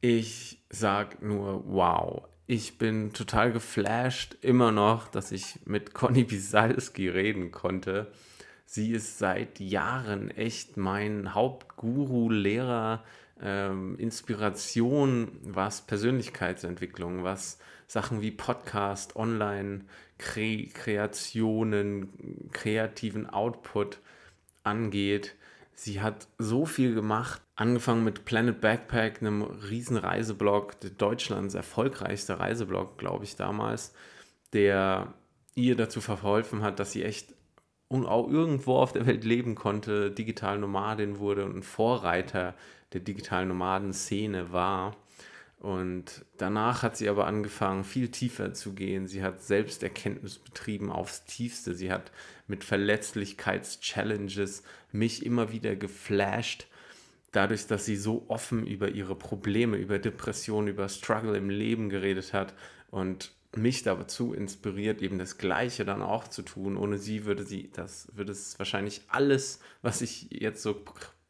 [0.00, 2.28] Ich sag nur wow.
[2.46, 8.12] Ich bin total geflasht immer noch, dass ich mit Conny Bisalski reden konnte.
[8.64, 13.02] Sie ist seit Jahren echt mein Hauptguru, Lehrer,
[13.42, 17.58] ähm, Inspiration, was Persönlichkeitsentwicklung, was
[17.88, 19.80] Sachen wie Podcast, Online,
[20.18, 20.68] Kre
[22.52, 23.98] kreativen Output
[24.62, 25.34] angeht.
[25.80, 32.98] Sie hat so viel gemacht, angefangen mit Planet Backpack, einem riesen Reiseblog, Deutschlands erfolgreichster Reiseblog,
[32.98, 33.94] glaube ich, damals,
[34.52, 35.14] der
[35.54, 37.32] ihr dazu verholfen hat, dass sie echt
[37.90, 42.56] auch irgendwo auf der Welt leben konnte, digital Nomadin wurde und ein Vorreiter
[42.92, 44.96] der digitalen Nomaden-Szene war.
[45.60, 49.08] Und danach hat sie aber angefangen, viel tiefer zu gehen.
[49.08, 51.74] Sie hat Selbsterkenntnis betrieben aufs Tiefste.
[51.74, 52.12] Sie hat
[52.46, 56.68] mit Verletzlichkeits-Challenges mich immer wieder geflasht.
[57.32, 62.32] Dadurch, dass sie so offen über ihre Probleme, über Depressionen, über Struggle im Leben geredet
[62.32, 62.54] hat
[62.90, 66.76] und mich dazu inspiriert, eben das Gleiche dann auch zu tun.
[66.76, 70.74] Ohne sie würde sie, das würde es wahrscheinlich alles, was ich jetzt so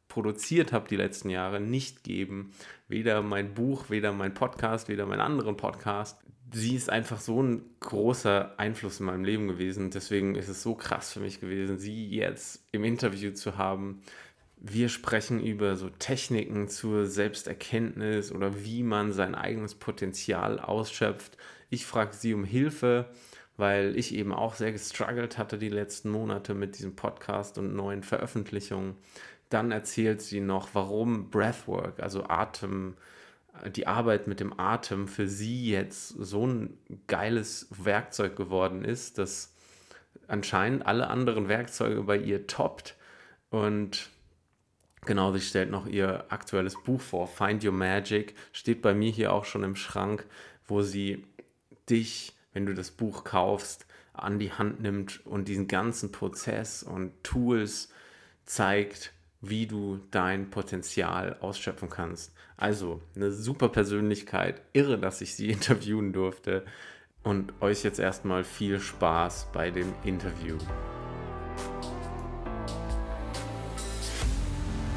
[0.09, 2.53] produziert habe die letzten Jahre, nicht geben.
[2.89, 6.19] Weder mein Buch, weder mein Podcast, weder meinen anderen Podcast.
[6.51, 9.91] Sie ist einfach so ein großer Einfluss in meinem Leben gewesen.
[9.91, 14.01] Deswegen ist es so krass für mich gewesen, sie jetzt im Interview zu haben.
[14.57, 21.37] Wir sprechen über so Techniken zur Selbsterkenntnis oder wie man sein eigenes Potenzial ausschöpft.
[21.71, 23.11] Ich frage sie um Hilfe,
[23.59, 28.03] weil ich eben auch sehr gestruggelt hatte die letzten Monate mit diesem Podcast und neuen
[28.03, 28.97] Veröffentlichungen.
[29.49, 32.97] Dann erzählt sie noch, warum Breathwork, also Atem,
[33.75, 39.55] die Arbeit mit dem Atem für sie jetzt so ein geiles Werkzeug geworden ist, dass
[40.27, 42.97] anscheinend alle anderen Werkzeuge bei ihr toppt.
[43.51, 44.11] Und
[45.07, 49.33] genau, sie stellt noch ihr aktuelles Buch vor, Find Your Magic, steht bei mir hier
[49.33, 50.27] auch schon im Schrank,
[50.67, 51.25] wo sie
[51.89, 57.13] dich, wenn du das Buch kaufst, an die Hand nimmt und diesen ganzen Prozess und
[57.23, 57.91] Tools
[58.45, 62.33] zeigt, wie du dein Potenzial ausschöpfen kannst.
[62.57, 66.65] Also eine super Persönlichkeit, irre, dass ich sie interviewen durfte
[67.23, 70.57] und euch jetzt erstmal viel Spaß bei dem Interview.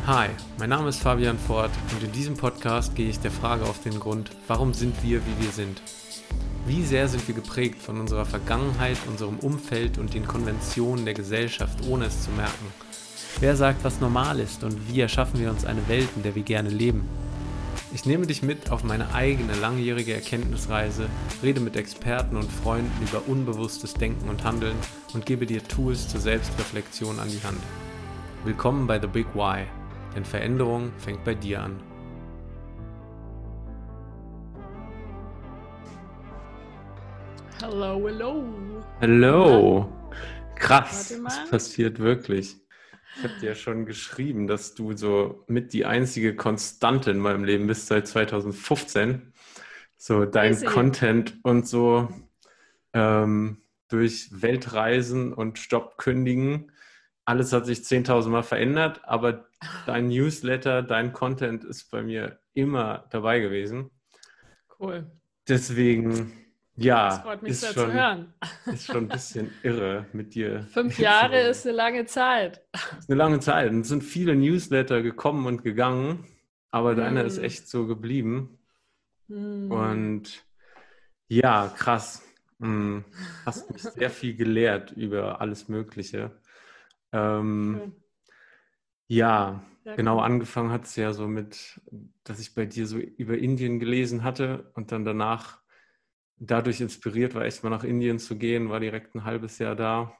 [0.07, 3.83] Hi, mein Name ist Fabian Ford und in diesem Podcast gehe ich der Frage auf
[3.83, 5.79] den Grund, warum sind wir, wie wir sind?
[6.65, 11.85] Wie sehr sind wir geprägt von unserer Vergangenheit, unserem Umfeld und den Konventionen der Gesellschaft,
[11.87, 12.65] ohne es zu merken?
[13.39, 16.43] Wer sagt, was normal ist und wie erschaffen wir uns eine Welt, in der wir
[16.43, 17.07] gerne leben?
[17.93, 21.07] Ich nehme dich mit auf meine eigene langjährige Erkenntnisreise,
[21.43, 24.75] rede mit Experten und Freunden über unbewusstes Denken und Handeln
[25.13, 27.59] und gebe dir Tools zur Selbstreflexion an die Hand.
[28.45, 29.65] Willkommen bei The Big Why,
[30.15, 31.81] denn Veränderung fängt bei dir an.
[37.61, 38.43] Hallo, hallo.
[39.01, 39.89] Hallo.
[40.55, 42.60] Krass, das passiert wirklich.
[43.17, 47.43] Ich habe dir ja schon geschrieben, dass du so mit die einzige Konstante in meinem
[47.43, 49.33] Leben bist seit 2015.
[49.97, 50.65] So dein Easy.
[50.65, 52.09] Content und so
[52.93, 56.71] ähm, durch Weltreisen und Stoppkündigen.
[57.25, 59.45] Alles hat sich 10.000 Mal verändert, aber
[59.85, 63.91] dein Newsletter, dein Content ist bei mir immer dabei gewesen.
[64.79, 65.11] Cool.
[65.47, 66.33] Deswegen
[66.75, 68.33] ja, das freut mich sehr schon, zu hören.
[68.65, 70.67] Ist schon ein bisschen irre mit dir.
[70.73, 72.61] Fünf Jahre ist eine lange Zeit.
[72.97, 73.69] Ist eine lange Zeit.
[73.71, 76.25] Und es sind viele Newsletter gekommen und gegangen,
[76.71, 76.97] aber hm.
[76.97, 78.59] deiner ist echt so geblieben.
[79.27, 79.71] Hm.
[79.71, 80.45] Und
[81.27, 82.23] ja, krass.
[82.59, 83.03] Hm.
[83.45, 86.31] Hast mich sehr viel gelehrt über alles Mögliche.
[87.11, 87.93] Ähm,
[89.07, 90.23] ja, ja, genau cool.
[90.23, 91.81] angefangen hat es ja so mit,
[92.23, 95.60] dass ich bei dir so über Indien gelesen hatte und dann danach
[96.41, 100.17] dadurch inspiriert war, echt mal nach Indien zu gehen, war direkt ein halbes Jahr da.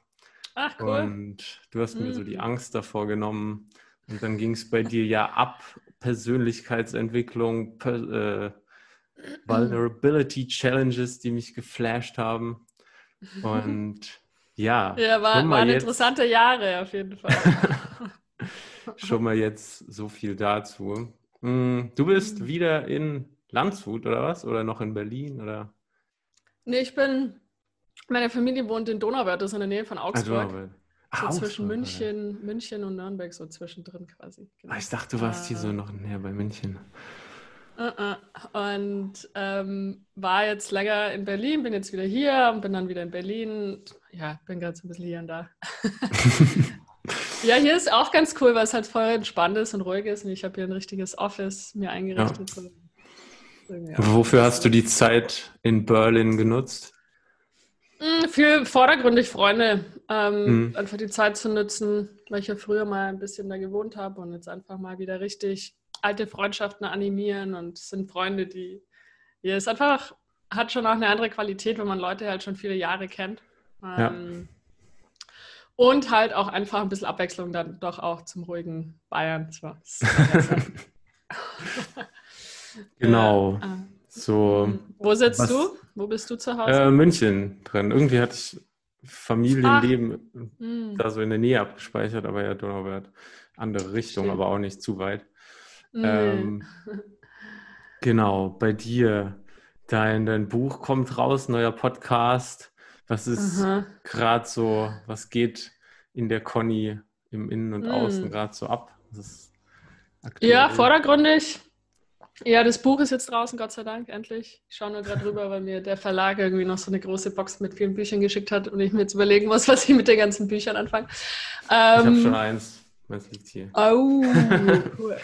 [0.54, 1.00] Ach, cool.
[1.00, 2.06] Und du hast mhm.
[2.06, 2.40] mir so die mhm.
[2.40, 3.70] Angst davor genommen.
[4.08, 5.62] Und dann ging es bei dir ja ab,
[6.00, 8.52] Persönlichkeitsentwicklung, per, äh,
[9.46, 12.66] Vulnerability Challenges, die mich geflasht haben.
[13.42, 14.00] Und
[14.54, 14.96] ja.
[14.98, 17.36] Ja, war, waren jetzt, interessante Jahre auf jeden Fall.
[18.96, 21.12] schon mal jetzt so viel dazu.
[21.40, 22.46] Hm, du bist mhm.
[22.46, 24.44] wieder in Landshut oder was?
[24.44, 25.40] Oder noch in Berlin?
[25.40, 25.72] Oder?
[26.64, 27.40] Nee, ich bin,
[28.08, 30.52] meine Familie wohnt in Donauwörth, das ist in der Nähe von Augsburg.
[30.52, 30.68] Ah,
[31.10, 32.44] Ach, so Augsburg, zwischen München, oder?
[32.46, 34.48] München und Nürnberg, so zwischendrin quasi.
[34.60, 34.74] Genau.
[34.76, 36.78] Ich dachte, du warst äh, hier so noch näher bei München.
[37.78, 38.58] Uh, uh.
[38.58, 43.02] Und ähm, war jetzt länger in Berlin, bin jetzt wieder hier und bin dann wieder
[43.02, 43.82] in Berlin.
[44.12, 45.48] Ja, bin gerade so ein bisschen hier und da.
[47.42, 50.24] ja, hier ist auch ganz cool, weil es halt voll entspannt ist und ruhig ist.
[50.24, 52.56] Und ich habe hier ein richtiges Office mir eingerichtet.
[52.56, 52.62] Ja.
[53.68, 56.92] Wofür hast du die Zeit in Berlin genutzt?
[57.98, 59.84] Hm, für vordergründig Freunde.
[60.08, 60.76] Ähm, mhm.
[60.76, 64.20] Einfach die Zeit zu nutzen, weil ich ja früher mal ein bisschen da gewohnt habe
[64.20, 68.82] und jetzt einfach mal wieder richtig alte Freundschaften animieren und es sind Freunde, die,
[69.42, 70.14] ja, es einfach
[70.50, 73.40] hat schon auch eine andere Qualität, wenn man Leute halt schon viele Jahre kennt.
[73.82, 74.12] Ähm, ja.
[75.76, 79.48] Und halt auch einfach ein bisschen Abwechslung dann doch auch zum ruhigen Bayern.
[82.98, 83.58] genau.
[83.62, 83.66] Äh,
[84.08, 84.66] so.
[84.66, 84.80] Hm.
[84.98, 85.76] Wo sitzt was, du?
[85.94, 86.72] Wo bist du zu Hause?
[86.72, 87.90] Äh, München drin.
[87.90, 88.60] Irgendwie hatte ich
[89.04, 90.30] Familienleben
[90.60, 90.94] ah.
[90.96, 93.10] da so in der Nähe abgespeichert, aber ja, Donauwert.
[93.56, 94.40] Andere Richtung, Stimmt.
[94.40, 95.26] aber auch nicht zu weit.
[95.92, 96.06] Nee.
[96.06, 96.64] Ähm,
[98.00, 99.38] genau, bei dir.
[99.88, 102.72] Dein, dein Buch kommt raus, neuer Podcast.
[103.08, 103.66] Was ist
[104.04, 105.72] gerade so, was geht
[106.14, 106.98] in der Conny
[107.30, 108.30] im Innen und Außen mm.
[108.30, 108.96] gerade so ab?
[110.40, 111.60] ja, vordergründig.
[112.44, 114.62] Ja, das Buch ist jetzt draußen, Gott sei Dank, endlich.
[114.68, 117.60] Ich schaue nur gerade drüber, weil mir der Verlag irgendwie noch so eine große Box
[117.60, 120.18] mit vielen Büchern geschickt hat und ich mir jetzt überlegen muss, was ich mit den
[120.18, 121.08] ganzen Büchern anfange.
[121.70, 122.78] Ähm, ich habe schon eins.
[123.08, 123.70] Was liegt hier?
[123.74, 124.22] Oh,
[124.98, 125.18] cool.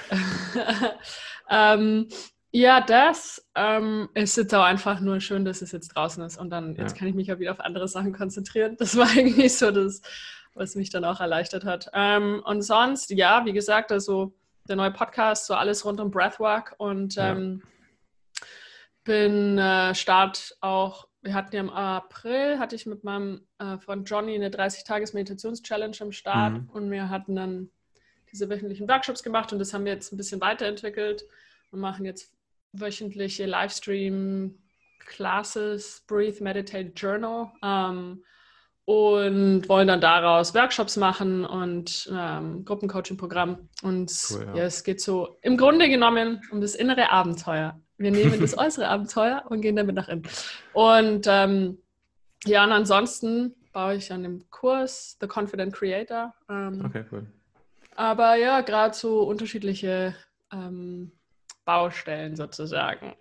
[1.51, 2.09] ähm,
[2.51, 6.51] ja, das ähm, ist jetzt auch einfach nur schön, dass es jetzt draußen ist und
[6.51, 6.99] dann jetzt ja.
[6.99, 8.77] kann ich mich auch wieder auf andere Sachen konzentrieren.
[8.79, 10.03] Das war eigentlich so das,
[10.55, 11.91] was mich dann auch erleichtert hat.
[11.95, 14.35] Ähm, und sonst, ja, wie gesagt, also
[14.69, 17.32] der neue Podcast, so alles rund um Breathwork und ja.
[17.32, 17.62] ähm,
[19.05, 24.09] bin äh, Start auch, wir hatten ja im April, hatte ich mit meinem äh, Freund
[24.09, 26.69] Johnny eine 30-Tages-Meditations-Challenge am Start mhm.
[26.70, 27.70] und wir hatten dann
[28.31, 31.25] diese wöchentlichen Workshops gemacht und das haben wir jetzt ein bisschen weiterentwickelt
[31.71, 32.32] und machen jetzt
[32.73, 38.25] wöchentliche Livestream-Classes, Breathe, Meditate, Journal ähm,
[38.88, 43.69] und wollen dann daraus Workshops machen und ähm, Gruppencoaching-Programm.
[43.82, 44.55] Und cool, ja.
[44.55, 44.64] ja.
[44.64, 47.79] es geht so im Grunde genommen um das innere Abenteuer.
[47.99, 50.23] Wir nehmen das äußere Abenteuer und gehen damit nach innen.
[50.73, 51.76] Und ähm,
[52.46, 56.32] ja, und ansonsten baue ich an dem Kurs The Confident Creator.
[56.49, 57.26] Ähm, okay, cool.
[57.94, 60.14] Aber ja, gerade so unterschiedliche
[60.50, 61.12] ähm,
[61.67, 63.12] Baustellen sozusagen.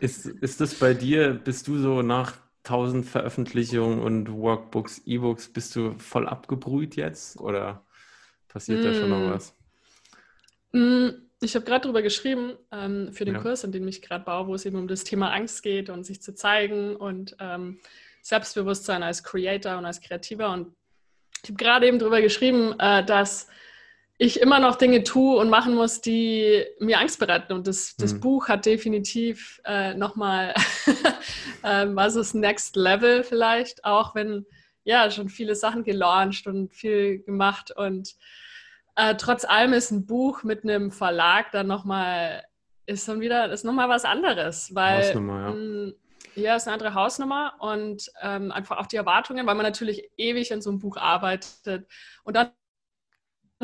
[0.00, 2.32] Ist, ist das bei dir, bist du so nach
[2.64, 7.84] tausend Veröffentlichungen und Workbooks, E-Books, bist du voll abgebrüht jetzt oder
[8.48, 8.84] passiert mm.
[8.84, 9.30] da schon noch mm.
[9.30, 9.54] was?
[10.72, 11.08] Mm,
[11.40, 13.40] ich habe gerade darüber geschrieben ähm, für den ja.
[13.40, 16.04] Kurs, an dem ich gerade baue, wo es eben um das Thema Angst geht und
[16.04, 17.78] sich zu zeigen und ähm,
[18.22, 20.50] Selbstbewusstsein als Creator und als Kreativer.
[20.50, 20.74] Und
[21.42, 23.48] ich habe gerade eben darüber geschrieben, äh, dass
[24.18, 27.52] ich immer noch Dinge tue und machen muss, die mir Angst bereiten.
[27.52, 28.20] Und das, das mhm.
[28.20, 30.54] Buch hat definitiv äh, nochmal,
[31.62, 34.46] äh, was ist Next Level vielleicht, auch wenn
[34.84, 37.72] ja schon viele Sachen gelauncht und viel gemacht.
[37.76, 38.14] Und
[38.94, 42.44] äh, trotz allem ist ein Buch mit einem Verlag dann nochmal,
[42.86, 44.74] ist dann wieder, ist nochmal was anderes.
[44.74, 45.50] Weil, Hausnummer, ja.
[45.50, 45.94] Mh, hm,
[46.36, 50.52] ja, ist eine andere Hausnummer und ähm, einfach auch die Erwartungen, weil man natürlich ewig
[50.52, 51.86] an so einem Buch arbeitet.
[52.24, 52.50] Und dann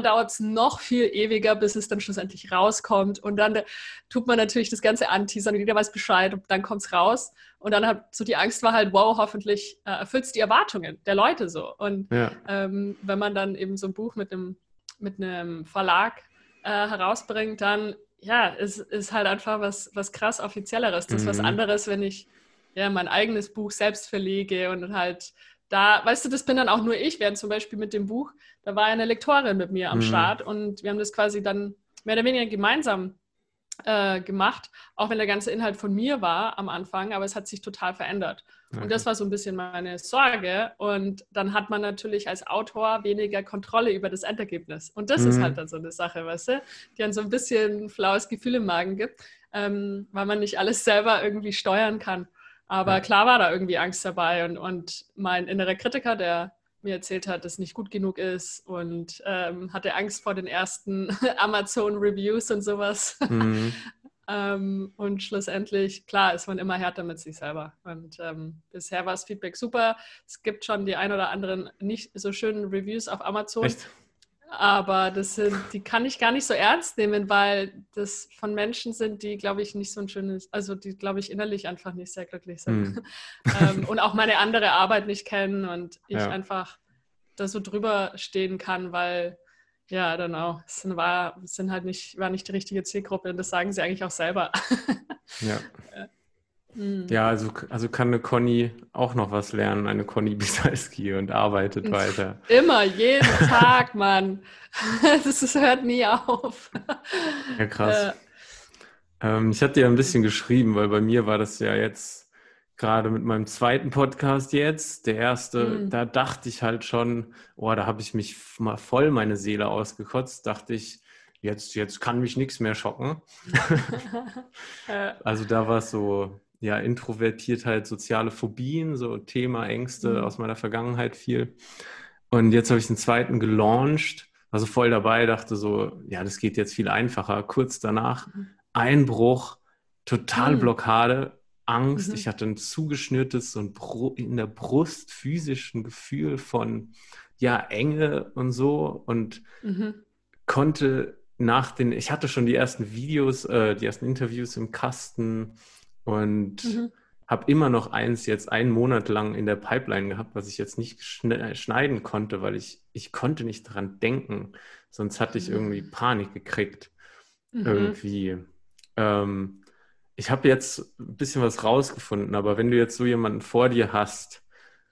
[0.02, 3.19] dauert es noch viel ewiger, bis es dann schlussendlich rauskommt.
[3.19, 3.64] Und dann äh,
[4.08, 7.32] tut man natürlich das Ganze anteasern und jeder weiß Bescheid und dann kommt es raus.
[7.58, 10.99] Und dann hat so die Angst war halt, wow, hoffentlich äh, erfüllt es die Erwartungen
[11.06, 11.75] der Leute so.
[11.76, 12.32] Und ja.
[12.49, 14.56] ähm, wenn man dann eben so ein Buch mit einem,
[14.99, 16.23] mit einem Verlag
[16.62, 21.06] äh, herausbringt, dann ja, es ist halt einfach was, was krass Offizielleres.
[21.06, 21.31] Das ist mhm.
[21.31, 22.28] was anderes, wenn ich
[22.75, 25.33] ja mein eigenes Buch selbst verlege und halt
[25.71, 28.33] da, weißt du, das bin dann auch nur ich, während zum Beispiel mit dem Buch,
[28.62, 30.03] da war eine Lektorin mit mir am mhm.
[30.03, 31.75] Start und wir haben das quasi dann
[32.05, 33.15] mehr oder weniger gemeinsam
[33.85, 37.47] äh, gemacht, auch wenn der ganze Inhalt von mir war am Anfang, aber es hat
[37.47, 38.45] sich total verändert.
[38.73, 38.83] Okay.
[38.83, 40.73] Und das war so ein bisschen meine Sorge.
[40.79, 44.91] Und dann hat man natürlich als Autor weniger Kontrolle über das Endergebnis.
[44.91, 45.31] Und das mhm.
[45.31, 46.62] ist halt dann so eine Sache, weißt du,
[46.97, 49.21] die dann so ein bisschen flaues Gefühl im Magen gibt,
[49.53, 52.29] ähm, weil man nicht alles selber irgendwie steuern kann.
[52.71, 53.00] Aber ja.
[53.00, 57.45] klar war da irgendwie Angst dabei und, und mein innerer Kritiker, der mir erzählt hat,
[57.45, 62.62] dass es nicht gut genug ist und ähm, hatte Angst vor den ersten Amazon-Reviews und
[62.62, 63.19] sowas.
[63.29, 63.73] Mhm.
[64.29, 67.73] ähm, und schlussendlich, klar, ist man immer härter mit sich selber.
[67.83, 69.97] Und ähm, bisher war das Feedback super.
[70.25, 73.65] Es gibt schon die ein oder anderen nicht so schönen Reviews auf Amazon.
[73.65, 73.91] Echt?
[74.52, 78.92] Aber das sind, die kann ich gar nicht so ernst nehmen, weil das von Menschen
[78.92, 82.12] sind, die, glaube ich, nicht so ein schönes, also die, glaube ich, innerlich einfach nicht
[82.12, 82.97] sehr glücklich sind.
[82.97, 83.02] Mhm.
[83.61, 86.28] ähm, und auch meine andere Arbeit nicht kennen und ich ja.
[86.28, 86.78] einfach
[87.37, 89.38] da so drüber stehen kann, weil,
[89.88, 93.37] ja, dann auch, es sind, war, sind halt nicht, war nicht die richtige Zielgruppe und
[93.37, 94.50] das sagen sie eigentlich auch selber.
[95.40, 95.61] ja.
[96.75, 97.07] Mhm.
[97.11, 101.91] Ja, also, also kann eine Conny auch noch was lernen, eine Conny Bisalski und arbeitet
[101.91, 102.41] weiter.
[102.49, 104.43] Immer, jeden Tag, Mann.
[105.25, 106.71] Das, das hört nie auf.
[107.59, 108.05] Ja, krass.
[108.05, 108.12] Äh,
[109.23, 112.31] Ähm, ich hatte ja ein bisschen geschrieben, weil bei mir war das ja jetzt
[112.77, 115.91] gerade mit meinem zweiten Podcast jetzt, der erste, mhm.
[115.91, 120.47] da dachte ich halt schon, oh, da habe ich mich mal voll meine Seele ausgekotzt,
[120.47, 121.00] dachte ich,
[121.43, 123.21] jetzt, jetzt kann mich nichts mehr schocken.
[125.25, 130.25] also da war es so, ja, Introvertiertheit, soziale Phobien, so Thema Ängste mhm.
[130.25, 131.57] aus meiner Vergangenheit viel.
[132.31, 136.57] Und jetzt habe ich den zweiten gelauncht, also voll dabei, dachte so, ja, das geht
[136.57, 137.43] jetzt viel einfacher.
[137.43, 138.49] Kurz danach mhm.
[138.73, 139.59] Einbruch,
[140.05, 141.40] Totalblockade, mhm.
[141.67, 142.09] Angst.
[142.09, 142.14] Mhm.
[142.14, 143.75] Ich hatte ein zugeschnürtes, so ein
[144.17, 146.93] in der Brust physischen Gefühl von,
[147.38, 149.95] ja, Enge und so und mhm.
[150.47, 155.55] konnte nach den, ich hatte schon die ersten Videos, äh, die ersten Interviews im Kasten
[156.11, 156.93] und mhm.
[157.26, 160.79] habe immer noch eins jetzt einen Monat lang in der Pipeline gehabt, was ich jetzt
[160.79, 164.52] nicht schneiden konnte, weil ich, ich konnte nicht dran denken.
[164.90, 165.90] Sonst hatte ich irgendwie mhm.
[165.90, 166.90] Panik gekriegt.
[167.52, 167.67] Mhm.
[167.67, 168.38] Irgendwie.
[168.97, 169.62] Ähm,
[170.17, 173.93] ich habe jetzt ein bisschen was rausgefunden, aber wenn du jetzt so jemanden vor dir
[173.93, 174.43] hast,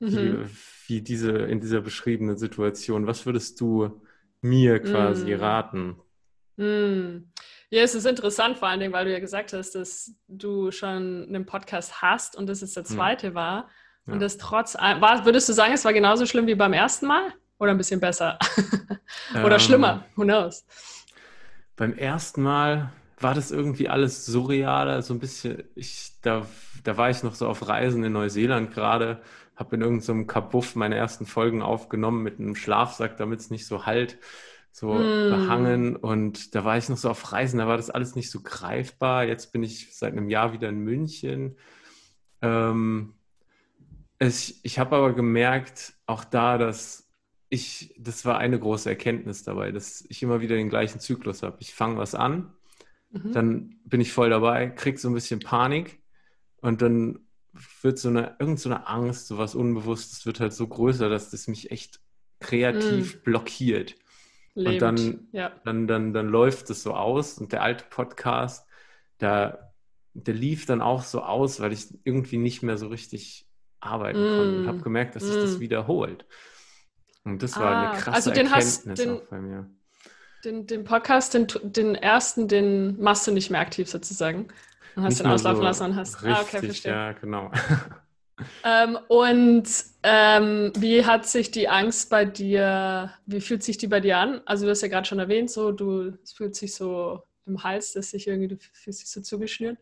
[0.00, 0.50] wie, mhm.
[0.86, 4.00] wie diese in dieser beschriebenen Situation, was würdest du
[4.40, 5.40] mir quasi mhm.
[5.40, 5.96] raten?
[7.70, 11.26] Ja, es ist interessant, vor allen Dingen, weil du ja gesagt hast, dass du schon
[11.28, 13.34] einen Podcast hast und das jetzt der zweite ja.
[13.34, 13.68] war.
[14.06, 14.20] Und ja.
[14.20, 17.34] das trotz, war, würdest du sagen, es war genauso schlimm wie beim ersten Mal?
[17.58, 18.38] Oder ein bisschen besser?
[19.34, 20.04] Oder ähm, schlimmer?
[20.16, 20.64] Who knows?
[21.76, 26.46] Beim ersten Mal war das irgendwie alles surrealer, so ein bisschen, ich, da,
[26.84, 29.20] da war ich noch so auf Reisen in Neuseeland gerade,
[29.56, 33.66] habe in irgendeinem so Kabuff meine ersten Folgen aufgenommen mit einem Schlafsack, damit es nicht
[33.66, 34.18] so halt
[34.78, 35.30] so mm.
[35.30, 35.96] behangen.
[35.96, 39.24] Und da war ich noch so auf Reisen, da war das alles nicht so greifbar.
[39.24, 41.56] Jetzt bin ich seit einem Jahr wieder in München.
[42.42, 43.14] Ähm,
[44.18, 47.08] es, ich habe aber gemerkt, auch da, dass
[47.50, 51.56] ich, das war eine große Erkenntnis dabei, dass ich immer wieder den gleichen Zyklus habe.
[51.60, 52.52] Ich fange was an,
[53.10, 53.32] mhm.
[53.32, 56.00] dann bin ich voll dabei, krieg so ein bisschen Panik
[56.60, 57.20] und dann
[57.80, 61.30] wird so eine, irgend so eine Angst, so was Unbewusstes wird halt so größer, dass
[61.30, 62.00] das mich echt
[62.40, 63.20] kreativ mhm.
[63.22, 63.94] blockiert.
[64.54, 64.74] Lebend.
[64.74, 65.52] Und dann, ja.
[65.64, 68.66] dann, dann, dann läuft es so aus und der alte Podcast,
[69.18, 69.72] da,
[70.14, 73.46] der lief dann auch so aus, weil ich irgendwie nicht mehr so richtig
[73.80, 74.36] arbeiten mm.
[74.36, 75.26] konnte und habe gemerkt, dass mm.
[75.26, 76.26] sich das wiederholt.
[77.24, 79.70] Und das ah, war eine ah, krasse also den Erkenntnis hast, den, auch bei mir.
[80.44, 84.48] Den, den Podcast, den, den ersten, den machst du nicht mehr aktiv sozusagen.
[84.96, 86.22] Und hast nicht den auslaufen so lassen und hast.
[86.22, 86.92] Richtig, ah, okay, verstehe.
[86.92, 87.50] Ja, genau.
[88.64, 89.68] Ähm, und
[90.02, 94.40] ähm, wie hat sich die Angst bei dir, wie fühlt sich die bei dir an?
[94.44, 97.92] Also du hast ja gerade schon erwähnt, so du es fühlt sich so im Hals,
[97.92, 99.78] dass sich irgendwie, du fühlst dich so zugeschnürt.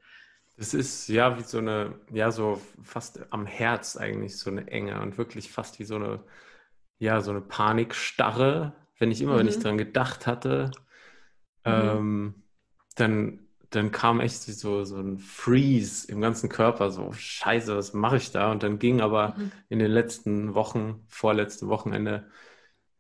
[0.57, 5.03] Das ist ja wie so eine, ja, so fast am Herz eigentlich so eine Enge
[5.03, 6.21] und wirklich fast wie so eine,
[6.99, 8.73] ja, so eine Panikstarre.
[8.99, 9.39] Wenn ich immer, mhm.
[9.41, 9.63] wenn ich mhm.
[9.63, 10.71] dran gedacht hatte,
[11.65, 11.73] mhm.
[11.73, 12.35] ähm,
[12.95, 18.17] dann dann kam echt so, so ein Freeze im ganzen Körper, so scheiße, was mache
[18.17, 18.51] ich da?
[18.51, 19.53] Und dann ging aber mhm.
[19.69, 22.31] in den letzten Wochen, vorletzte Wochenende,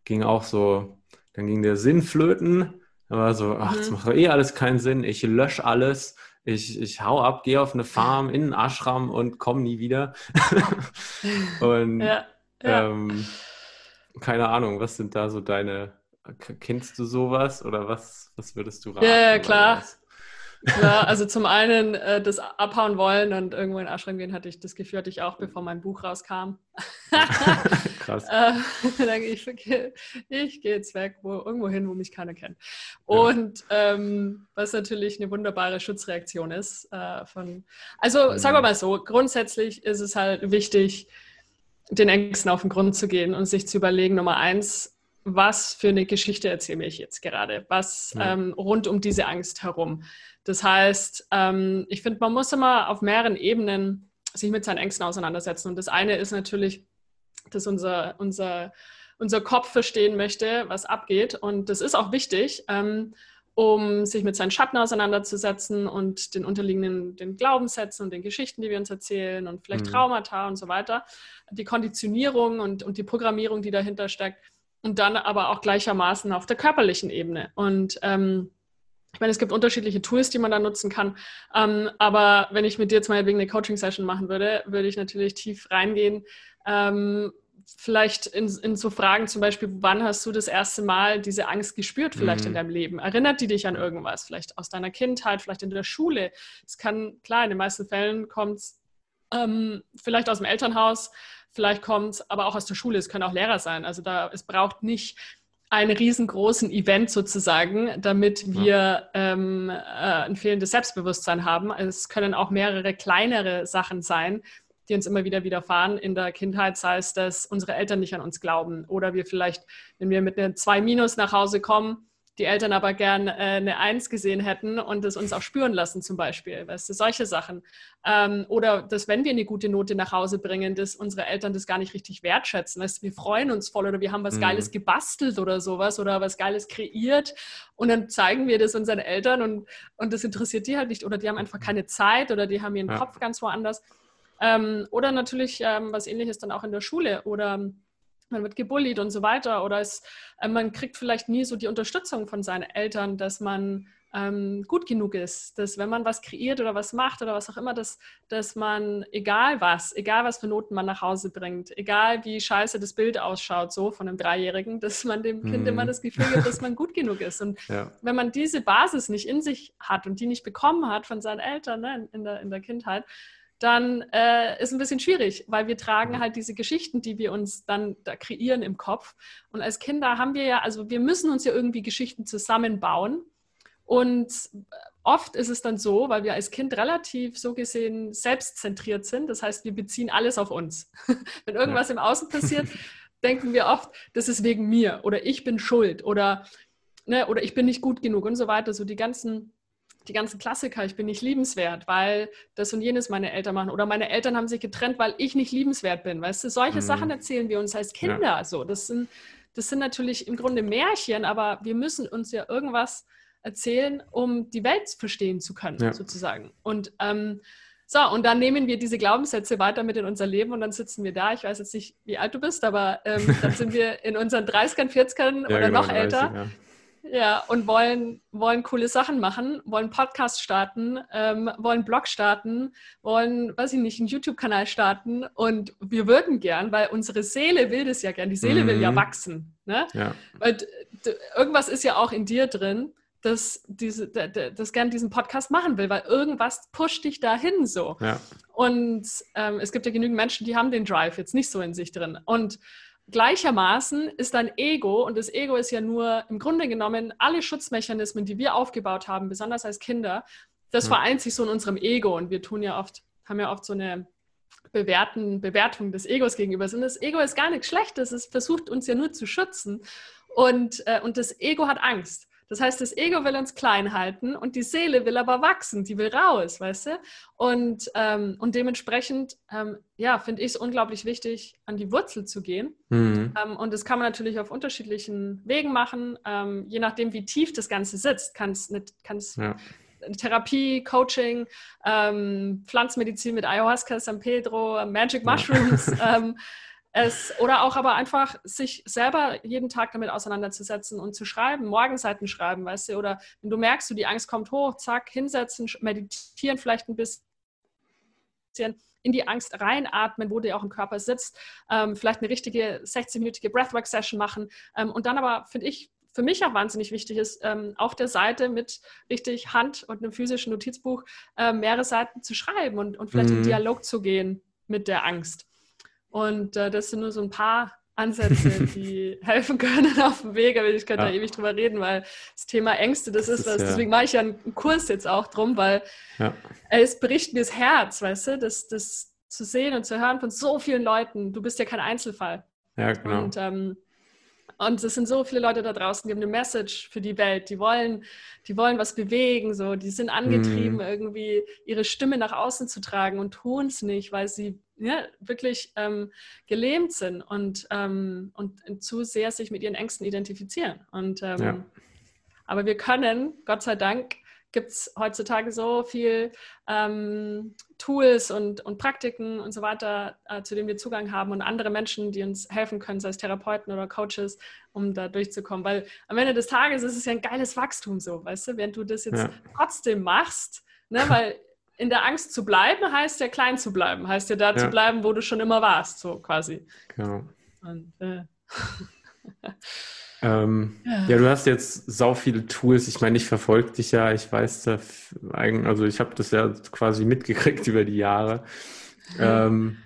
[0.04, 0.98] ging auch so,
[1.32, 2.80] dann ging der Sinn flöten.
[3.08, 3.96] Da war so, ach, das mhm.
[3.96, 7.74] macht doch eh alles keinen Sinn, ich lösche alles, ich, ich hau ab, gehe auf
[7.74, 10.14] eine Farm in einen Ashram und komme nie wieder.
[11.60, 12.24] und ja,
[12.62, 12.88] ja.
[12.88, 13.26] Ähm,
[14.20, 15.92] keine Ahnung, was sind da so deine,
[16.60, 19.06] kennst du sowas oder was, was würdest du raten?
[19.06, 19.82] Ja, klar.
[20.80, 24.58] Ja, also zum einen äh, das Abhauen wollen und irgendwo in Ashram gehen hatte ich
[24.58, 26.58] das Gefühl, hatte ich auch, bevor mein Buch rauskam.
[28.00, 28.24] Krass.
[28.30, 28.52] äh,
[28.98, 29.46] dann ich,
[30.28, 32.56] ich gehe jetzt weg, wo, irgendwo hin, wo mich keiner kennt.
[33.04, 33.94] Und ja.
[33.94, 36.88] ähm, was natürlich eine wunderbare Schutzreaktion ist.
[36.92, 37.64] Äh, von,
[37.98, 38.38] also mhm.
[38.38, 41.08] sagen wir mal so, grundsätzlich ist es halt wichtig,
[41.90, 45.88] den Ängsten auf den Grund zu gehen und sich zu überlegen, Nummer eins, was für
[45.88, 47.66] eine Geschichte erzähle ich jetzt gerade?
[47.68, 48.32] Was ja.
[48.32, 50.04] ähm, rund um diese Angst herum?
[50.46, 55.04] Das heißt, ähm, ich finde, man muss immer auf mehreren Ebenen sich mit seinen Ängsten
[55.04, 55.68] auseinandersetzen.
[55.68, 56.86] Und das eine ist natürlich,
[57.50, 58.72] dass unser, unser,
[59.18, 61.34] unser Kopf verstehen möchte, was abgeht.
[61.34, 63.14] Und das ist auch wichtig, ähm,
[63.56, 68.70] um sich mit seinen Schatten auseinanderzusetzen und den unterliegenden den Glaubenssätzen und den Geschichten, die
[68.70, 69.90] wir uns erzählen und vielleicht mhm.
[69.90, 71.04] Traumata und so weiter.
[71.50, 74.38] Die Konditionierung und, und die Programmierung, die dahinter steckt.
[74.82, 77.50] Und dann aber auch gleichermaßen auf der körperlichen Ebene.
[77.56, 78.52] Und ähm,
[79.16, 81.16] ich meine, es gibt unterschiedliche Tools, die man da nutzen kann.
[81.54, 84.98] Ähm, aber wenn ich mit dir jetzt mal wegen eine Coaching-Session machen würde, würde ich
[84.98, 86.26] natürlich tief reingehen.
[86.66, 87.32] Ähm,
[87.64, 91.76] vielleicht in, in, so Fragen zum Beispiel, wann hast du das erste Mal diese Angst
[91.76, 92.48] gespürt, vielleicht mhm.
[92.48, 92.98] in deinem Leben?
[92.98, 94.24] Erinnert die dich an irgendwas?
[94.24, 96.30] Vielleicht aus deiner Kindheit, vielleicht in der Schule?
[96.66, 98.82] Es kann, klar, in den meisten Fällen kommt es
[99.32, 101.10] ähm, vielleicht aus dem Elternhaus,
[101.52, 102.98] vielleicht kommt es aber auch aus der Schule.
[102.98, 103.86] Es können auch Lehrer sein.
[103.86, 105.16] Also da, es braucht nicht
[105.68, 109.08] einen riesengroßen Event sozusagen, damit wir ja.
[109.14, 111.72] ähm, äh, ein fehlendes Selbstbewusstsein haben.
[111.72, 114.42] Es können auch mehrere kleinere Sachen sein,
[114.88, 118.20] die uns immer wieder widerfahren in der Kindheit, sei es, dass unsere Eltern nicht an
[118.20, 119.64] uns glauben oder wir vielleicht,
[119.98, 122.08] wenn wir mit einer 2 Minus nach Hause kommen,
[122.38, 126.02] die Eltern aber gern äh, eine Eins gesehen hätten und es uns auch spüren lassen
[126.02, 127.62] zum Beispiel, weißt du, solche Sachen.
[128.04, 131.66] Ähm, oder dass, wenn wir eine gute Note nach Hause bringen, dass unsere Eltern das
[131.66, 132.82] gar nicht richtig wertschätzen.
[132.82, 134.42] Weißt du, wir freuen uns voll oder wir haben was mhm.
[134.42, 137.34] Geiles gebastelt oder sowas oder was Geiles kreiert
[137.74, 141.18] und dann zeigen wir das unseren Eltern und, und das interessiert die halt nicht oder
[141.18, 142.98] die haben einfach keine Zeit oder die haben ihren ja.
[142.98, 143.82] Kopf ganz woanders.
[144.40, 147.70] Ähm, oder natürlich ähm, was ähnliches dann auch in der Schule oder
[148.30, 150.02] man wird gebullied und so weiter oder es,
[150.40, 154.86] äh, man kriegt vielleicht nie so die Unterstützung von seinen Eltern, dass man ähm, gut
[154.86, 157.98] genug ist, dass wenn man was kreiert oder was macht oder was auch immer, dass,
[158.28, 162.80] dass man, egal was, egal was für Noten man nach Hause bringt, egal wie scheiße
[162.80, 165.66] das Bild ausschaut, so von einem Dreijährigen, dass man dem Kind mhm.
[165.66, 167.42] immer das Gefühl gibt, dass man gut genug ist.
[167.42, 167.92] Und ja.
[168.00, 171.40] wenn man diese Basis nicht in sich hat und die nicht bekommen hat von seinen
[171.40, 173.04] Eltern ne, in, der, in der Kindheit,
[173.58, 177.64] dann äh, ist ein bisschen schwierig, weil wir tragen halt diese Geschichten, die wir uns
[177.64, 179.14] dann da kreieren im Kopf.
[179.50, 183.24] Und als Kinder haben wir ja, also wir müssen uns ja irgendwie Geschichten zusammenbauen.
[183.84, 184.50] Und
[185.04, 189.28] oft ist es dann so, weil wir als Kind relativ so gesehen selbstzentriert sind.
[189.28, 190.90] Das heißt, wir beziehen alles auf uns.
[191.46, 191.94] Wenn irgendwas ja.
[191.94, 192.68] im Außen passiert,
[193.22, 196.44] denken wir oft, das ist wegen mir oder ich bin schuld oder,
[197.06, 198.74] ne, oder ich bin nicht gut genug und so weiter.
[198.74, 199.52] So die ganzen
[200.08, 203.70] die ganzen Klassiker, ich bin nicht liebenswert, weil das und jenes meine Eltern machen.
[203.70, 206.20] Oder meine Eltern haben sich getrennt, weil ich nicht liebenswert bin.
[206.20, 206.82] Weißt du, solche mhm.
[206.82, 208.20] Sachen erzählen wir uns als Kinder.
[208.20, 208.44] Ja.
[208.44, 209.08] So, das sind,
[209.54, 213.06] das sind natürlich im Grunde Märchen, aber wir müssen uns ja irgendwas
[213.42, 215.92] erzählen, um die Welt verstehen zu können, ja.
[215.92, 216.52] sozusagen.
[216.62, 217.40] Und ähm,
[217.88, 221.04] so, und dann nehmen wir diese Glaubenssätze weiter mit in unser Leben und dann sitzen
[221.04, 221.32] wir da.
[221.32, 224.44] Ich weiß jetzt nicht, wie alt du bist, aber ähm, dann sind wir in unseren
[224.44, 226.30] 30ern, 40ern ja, oder genau, noch älter.
[226.30, 226.50] 30,
[227.12, 233.56] ja, und wollen, wollen coole Sachen machen, wollen Podcast starten, ähm, wollen Blog starten, wollen,
[233.56, 238.02] weiß ich nicht, einen YouTube-Kanal starten und wir würden gern, weil unsere Seele will das
[238.02, 238.68] ja gern, die Seele mhm.
[238.68, 238.96] will ja mhm.
[238.96, 239.56] wachsen.
[239.64, 239.86] Ne?
[239.94, 240.14] Ja.
[240.38, 240.56] Weil
[241.36, 242.92] irgendwas ist ja auch in dir drin,
[243.22, 247.96] das, diese, das gern diesen Podcast machen will, weil irgendwas pusht dich dahin so.
[248.00, 248.20] Ja.
[248.52, 251.74] Und ähm, es gibt ja genügend Menschen, die haben den Drive jetzt nicht so in
[251.74, 252.18] sich drin.
[252.24, 252.60] Und
[253.10, 258.24] gleichermaßen ist dein Ego, und das Ego ist ja nur im Grunde genommen alle Schutzmechanismen,
[258.24, 260.24] die wir aufgebaut haben, besonders als Kinder,
[260.70, 260.94] das ja.
[260.94, 262.16] vereint sich so in unserem Ego.
[262.16, 264.06] Und wir tun ja oft, haben ja oft so eine
[264.72, 266.64] Bewerten, Bewertung des Egos gegenüber.
[266.64, 269.82] Und das Ego ist gar nichts Schlechtes, es versucht uns ja nur zu schützen.
[270.34, 272.28] Und, äh, und das Ego hat Angst.
[272.48, 275.98] Das heißt, das Ego will uns klein halten und die Seele will aber wachsen, die
[275.98, 276.90] will raus, weißt du?
[277.36, 282.42] Und, ähm, und dementsprechend, ähm, ja, finde ich es unglaublich wichtig, an die Wurzel zu
[282.42, 282.74] gehen.
[282.88, 283.34] Mhm.
[283.42, 287.52] Ähm, und das kann man natürlich auf unterschiedlichen Wegen machen, ähm, je nachdem, wie tief
[287.52, 288.34] das Ganze sitzt.
[288.34, 289.56] Kann es ja.
[290.16, 291.46] Therapie, Coaching,
[291.84, 295.92] ähm, Pflanzmedizin mit Ayahuasca, San Pedro, Magic Mushrooms.
[295.98, 296.22] Ja.
[296.96, 302.26] es, oder auch aber einfach sich selber jeden Tag damit auseinanderzusetzen und zu schreiben, Morgenseiten
[302.26, 306.56] schreiben, weißt du, oder wenn du merkst, du die Angst kommt hoch, zack, hinsetzen, meditieren
[306.56, 307.22] vielleicht ein bisschen,
[309.02, 311.38] in die Angst reinatmen, wo die auch im Körper sitzt,
[311.70, 316.42] ähm, vielleicht eine richtige 60-minütige Breathwork-Session machen ähm, und dann aber, finde ich, für mich
[316.46, 318.80] auch wahnsinnig wichtig ist, ähm, auf der Seite mit
[319.10, 321.04] richtig Hand und einem physischen Notizbuch
[321.36, 323.36] äh, mehrere Seiten zu schreiben und, und vielleicht mhm.
[323.36, 325.46] in Dialog zu gehen mit der Angst.
[326.16, 330.56] Und äh, das sind nur so ein paar Ansätze, die helfen können auf dem Weg.
[330.56, 331.10] Aber ich könnte ja.
[331.10, 333.58] da ewig drüber reden, weil das Thema Ängste, das, ist was.
[333.58, 335.82] Deswegen mache ich ja einen Kurs jetzt auch drum, weil
[336.16, 336.32] ja.
[336.70, 340.30] es bricht mir das Herz, weißt du, das, das zu sehen und zu hören von
[340.30, 341.34] so vielen Leuten.
[341.34, 342.44] Du bist ja kein Einzelfall.
[342.78, 343.24] Ja, genau.
[343.24, 343.76] Und ähm,
[344.58, 347.50] und es sind so viele Leute da draußen, die haben eine Message für die Welt.
[347.50, 348.04] Die wollen,
[348.46, 349.76] die wollen was bewegen, so.
[349.76, 350.80] Die sind angetrieben, mm.
[350.80, 355.72] irgendwie ihre Stimme nach außen zu tragen und tun es nicht, weil sie ja, wirklich
[355.76, 356.10] ähm,
[356.46, 360.80] gelähmt sind und, ähm, und zu sehr sich mit ihren Ängsten identifizieren.
[360.90, 361.64] Und, ähm, ja.
[362.46, 364.16] Aber wir können, Gott sei Dank,
[364.56, 366.32] gibt es heutzutage so viel
[366.66, 371.42] ähm, Tools und, und Praktiken und so weiter, äh, zu denen wir Zugang haben und
[371.42, 374.38] andere Menschen, die uns helfen können, sei es Therapeuten oder Coaches,
[374.72, 375.62] um da durchzukommen.
[375.62, 378.74] Weil am Ende des Tages ist es ja ein geiles Wachstum so, weißt du, während
[378.78, 379.30] du das jetzt ja.
[379.54, 381.38] trotzdem machst, ne, weil
[381.76, 384.56] in der Angst zu bleiben heißt ja klein zu bleiben, heißt ja da ja.
[384.56, 386.66] zu bleiben, wo du schon immer warst, so quasi.
[386.96, 387.28] Genau.
[387.60, 388.22] Und, äh,
[390.26, 391.06] Ähm, ja.
[391.08, 391.18] ja.
[391.18, 392.88] du hast jetzt sau viele Tools.
[392.88, 394.12] Ich meine, ich verfolge dich ja.
[394.12, 394.78] Ich weiß da,
[395.32, 398.42] also ich habe das ja quasi mitgekriegt über die Jahre.
[399.18, 399.76] Ähm,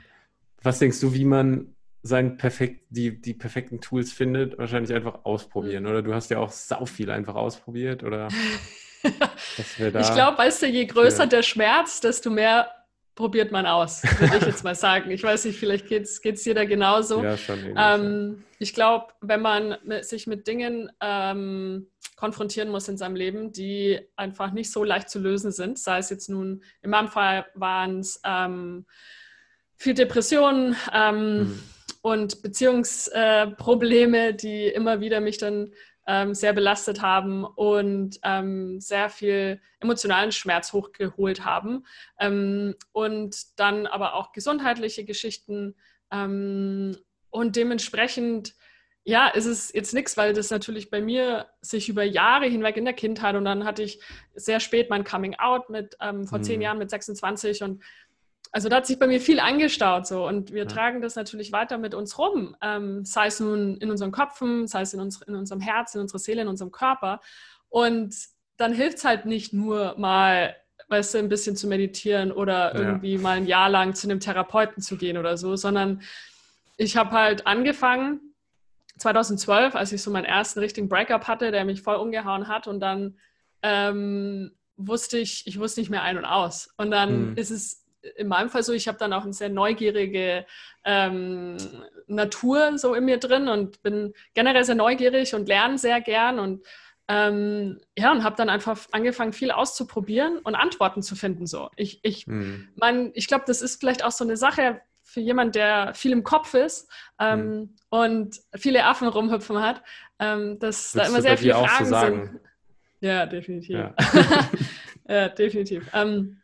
[0.62, 5.84] was denkst du, wie man sein perfekt, die, die perfekten Tools findet, wahrscheinlich einfach ausprobieren.
[5.84, 5.90] Mhm.
[5.90, 8.28] Oder du hast ja auch sau viel einfach ausprobiert, oder?
[9.02, 11.26] ich glaube, weißt du, je größer ja.
[11.26, 12.70] der Schmerz, desto mehr
[13.14, 15.10] probiert man aus, würde ich jetzt mal sagen.
[15.10, 17.22] Ich weiß nicht, vielleicht geht es dir da genauso.
[17.22, 18.44] Ja, schon ähnlich, ähm, ja.
[18.58, 24.52] Ich glaube, wenn man sich mit Dingen ähm, konfrontieren muss in seinem Leben, die einfach
[24.52, 28.20] nicht so leicht zu lösen sind, sei es jetzt nun, in meinem Fall waren es
[28.24, 28.84] ähm,
[29.76, 31.62] viel Depressionen ähm, mhm.
[32.02, 35.72] und Beziehungsprobleme, äh, die immer wieder mich dann
[36.10, 41.86] ähm, sehr belastet haben und ähm, sehr viel emotionalen Schmerz hochgeholt haben.
[42.18, 45.76] Ähm, und dann aber auch gesundheitliche Geschichten.
[46.10, 46.96] Ähm,
[47.30, 48.56] und dementsprechend,
[49.04, 52.86] ja, ist es jetzt nichts, weil das natürlich bei mir sich über Jahre hinweg in
[52.86, 54.00] der Kindheit und dann hatte ich
[54.34, 56.42] sehr spät mein Coming Out mit ähm, vor mhm.
[56.42, 57.84] zehn Jahren mit 26 und
[58.52, 60.68] also da hat sich bei mir viel angestaut so und wir ja.
[60.68, 64.82] tragen das natürlich weiter mit uns rum, ähm, sei es nun in unseren Köpfen, sei
[64.82, 67.20] es in, uns, in unserem Herz, in unserer Seele, in unserem Körper.
[67.68, 68.14] Und
[68.56, 70.56] dann hilft es halt nicht nur mal,
[70.88, 73.20] weißt du, ein bisschen zu meditieren oder irgendwie ja.
[73.20, 76.02] mal ein Jahr lang zu einem Therapeuten zu gehen oder so, sondern
[76.76, 78.20] ich habe halt angefangen
[78.98, 82.80] 2012, als ich so meinen ersten richtigen Breakup hatte, der mich voll umgehauen hat und
[82.80, 83.18] dann
[83.62, 86.70] ähm, wusste ich, ich wusste nicht mehr ein und aus.
[86.76, 87.36] Und dann mhm.
[87.36, 87.79] ist es
[88.16, 90.46] in meinem Fall so, ich habe dann auch eine sehr neugierige
[90.84, 91.56] ähm,
[92.06, 96.64] Natur so in mir drin und bin generell sehr neugierig und lerne sehr gern und
[97.08, 101.46] ähm, ja, und habe dann einfach angefangen, viel auszuprobieren und Antworten zu finden.
[101.46, 101.68] So.
[101.74, 102.68] Ich, ich, hm.
[102.76, 106.22] mein, ich glaube, das ist vielleicht auch so eine Sache für jemanden, der viel im
[106.22, 107.76] Kopf ist ähm, hm.
[107.88, 109.82] und viele Affen rumhüpfen hat,
[110.20, 112.40] ähm, dass Würdest da immer sehr viele Fragen so sind.
[113.00, 113.76] Ja, definitiv.
[113.76, 113.94] Ja,
[115.08, 115.90] ja definitiv.
[115.92, 116.39] Ähm,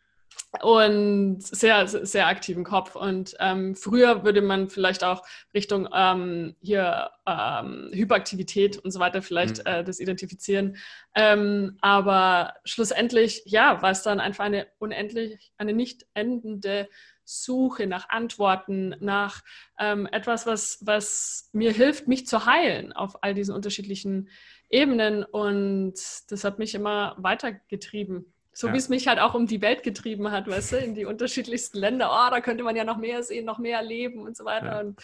[0.63, 2.97] und sehr, sehr aktiven Kopf.
[2.97, 5.23] Und ähm, früher würde man vielleicht auch
[5.55, 9.67] Richtung ähm, hier ähm, Hyperaktivität und so weiter vielleicht mhm.
[9.67, 10.77] äh, das identifizieren.
[11.15, 16.89] Ähm, aber schlussendlich, ja, war es dann einfach eine unendlich, eine nicht endende
[17.25, 19.43] Suche nach Antworten, nach
[19.79, 24.29] ähm, etwas, was, was mir hilft, mich zu heilen auf all diesen unterschiedlichen
[24.71, 25.25] Ebenen.
[25.25, 25.95] Und
[26.29, 28.33] das hat mich immer weitergetrieben.
[28.59, 28.73] So ja.
[28.73, 31.77] wie es mich halt auch um die Welt getrieben hat, weißt du, in die unterschiedlichsten
[31.77, 32.09] Länder.
[32.11, 34.77] Oh, da könnte man ja noch mehr sehen, noch mehr erleben und so weiter.
[34.77, 34.81] Ja.
[34.81, 34.99] Und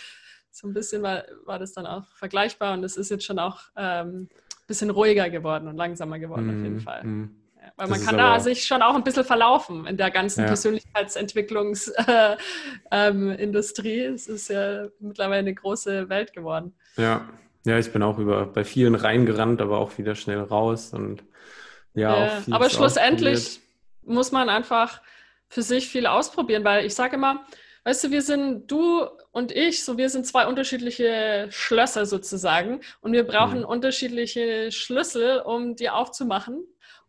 [0.51, 3.61] so ein bisschen war, war das dann auch vergleichbar und es ist jetzt schon auch
[3.75, 4.31] ein ähm,
[4.67, 7.05] bisschen ruhiger geworden und langsamer geworden mm, auf jeden mhm, Fall.
[7.05, 7.37] Mm.
[7.61, 10.41] Ja, weil das man kann da sich schon auch ein bisschen verlaufen in der ganzen
[10.41, 10.47] ja.
[10.47, 12.39] Persönlichkeitsentwicklungsindustrie.
[12.91, 16.75] Ähm, es ist ja mittlerweile eine große Welt geworden.
[16.97, 17.29] Ja,
[17.67, 21.23] ja, ich bin auch über bei vielen reingerannt, aber auch wieder schnell raus und
[21.95, 23.61] ja, äh, aber schlussendlich
[24.03, 25.01] muss man einfach
[25.49, 27.47] für sich viel ausprobieren, weil ich sage immer,
[27.85, 33.13] weißt du, wir sind du und ich, so wir sind zwei unterschiedliche Schlösser sozusagen und
[33.13, 33.67] wir brauchen mhm.
[33.67, 36.65] unterschiedliche Schlüssel, um die aufzumachen.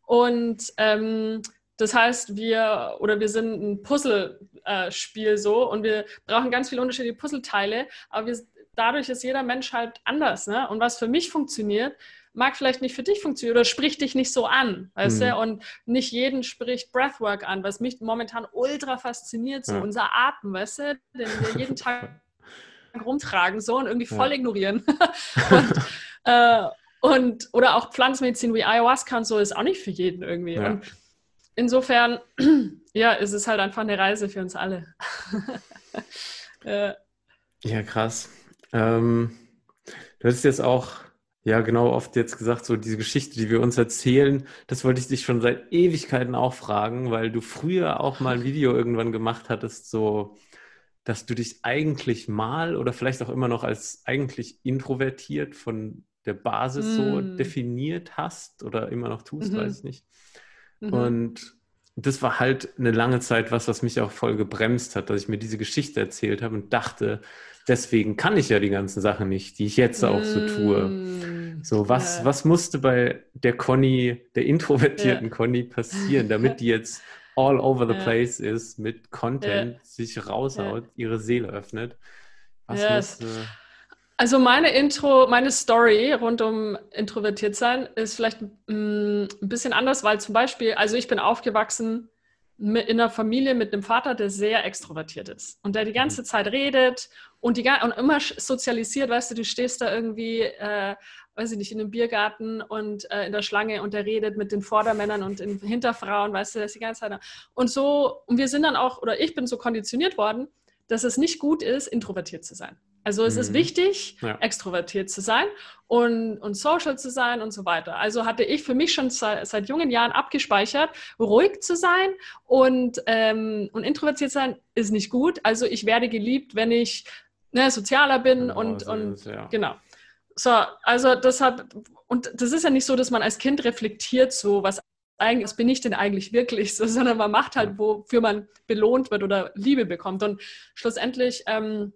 [0.06, 1.42] Und ähm,
[1.78, 6.82] das heißt, wir oder wir sind ein Puzzlespiel äh, so und wir brauchen ganz viele
[6.82, 8.40] unterschiedliche Puzzleteile, aber wir,
[8.76, 10.48] dadurch ist jeder Mensch halt anders.
[10.48, 10.68] Ne?
[10.70, 11.96] Und was für mich funktioniert,
[12.34, 15.26] mag vielleicht nicht für dich funktionieren oder spricht dich nicht so an, weißt mhm.
[15.26, 15.38] du?
[15.38, 19.82] Und nicht jeden spricht Breathwork an, was mich momentan ultra fasziniert, so ja.
[19.82, 22.22] unser Atem, weißt du, den wir jeden Tag
[23.06, 24.36] rumtragen so und irgendwie voll ja.
[24.36, 24.84] ignorieren.
[25.52, 25.74] und,
[26.26, 26.64] äh,
[27.02, 30.56] und, oder auch Pflanzenmedizin wie Ayahuasca und so ist auch nicht für jeden irgendwie.
[30.56, 30.68] Ja.
[30.68, 30.96] Und
[31.56, 32.20] insofern,
[32.94, 34.96] ja, ist es halt einfach eine Reise für uns alle.
[36.64, 36.96] ja.
[37.64, 38.30] ja, krass.
[38.72, 39.38] Ähm,
[40.20, 41.04] du hast jetzt auch
[41.46, 45.08] ja, genau, oft jetzt gesagt, so diese Geschichte, die wir uns erzählen, das wollte ich
[45.08, 49.50] dich schon seit Ewigkeiten auch fragen, weil du früher auch mal ein Video irgendwann gemacht
[49.50, 50.38] hattest, so,
[51.04, 56.34] dass du dich eigentlich mal oder vielleicht auch immer noch als eigentlich introvertiert von der
[56.34, 56.96] Basis mm.
[56.96, 59.58] so definiert hast oder immer noch tust, mhm.
[59.58, 60.06] weiß ich nicht.
[60.80, 60.94] Mhm.
[60.94, 61.56] Und
[61.96, 65.28] das war halt eine lange Zeit was, was mich auch voll gebremst hat, dass ich
[65.28, 67.22] mir diese Geschichte erzählt habe und dachte,
[67.68, 71.03] deswegen kann ich ja die ganzen Sachen nicht, die ich jetzt auch so tue.
[71.64, 72.26] So, was, ja.
[72.26, 75.34] was musste bei der Conny, der introvertierten ja.
[75.34, 77.02] Conny passieren, damit die jetzt
[77.36, 81.96] all over the place ist, mit Content sich raushaut, ihre Seele öffnet?
[82.68, 83.48] Was musste.
[84.18, 89.74] Also meine Intro, meine Story rund um introvertiert sein ist vielleicht mh, mm, ein bisschen
[89.74, 92.10] anders, weil zum Beispiel, also ich bin aufgewachsen
[92.60, 96.26] in einer Familie mit einem Vater, der sehr extrovertiert ist und der die ganze mhm.
[96.26, 100.96] Zeit redet und, die, und immer sozialisiert, weißt du, du stehst da irgendwie, äh,
[101.36, 104.52] weiß ich nicht, in einem Biergarten und äh, in der Schlange und der redet mit
[104.52, 107.20] den Vordermännern und den Hinterfrauen, weißt du, das die ganze Zeit.
[107.54, 110.48] Und so, und wir sind dann auch, oder ich bin so konditioniert worden,
[110.88, 112.78] dass es nicht gut ist, introvertiert zu sein.
[113.04, 113.42] Also es mhm.
[113.42, 114.38] ist wichtig, ja.
[114.40, 115.46] extrovertiert zu sein
[115.88, 117.98] und, und social zu sein und so weiter.
[117.98, 122.12] Also hatte ich für mich schon seit, seit jungen Jahren abgespeichert, ruhig zu sein
[122.46, 125.40] und, ähm, und introvertiert sein ist nicht gut.
[125.44, 127.06] Also ich werde geliebt, wenn ich
[127.52, 129.48] ne, sozialer bin genau, und, und ist, ja.
[129.48, 129.76] genau.
[130.36, 130.52] So,
[130.84, 131.68] also deshalb,
[132.08, 134.80] und das ist ja nicht so, dass man als Kind reflektiert, so was
[135.18, 139.12] eigentlich, was bin ich denn eigentlich wirklich, so, sondern man macht halt, wofür man belohnt
[139.12, 140.24] wird oder Liebe bekommt.
[140.24, 140.42] Und
[140.76, 141.94] schlussendlich ähm,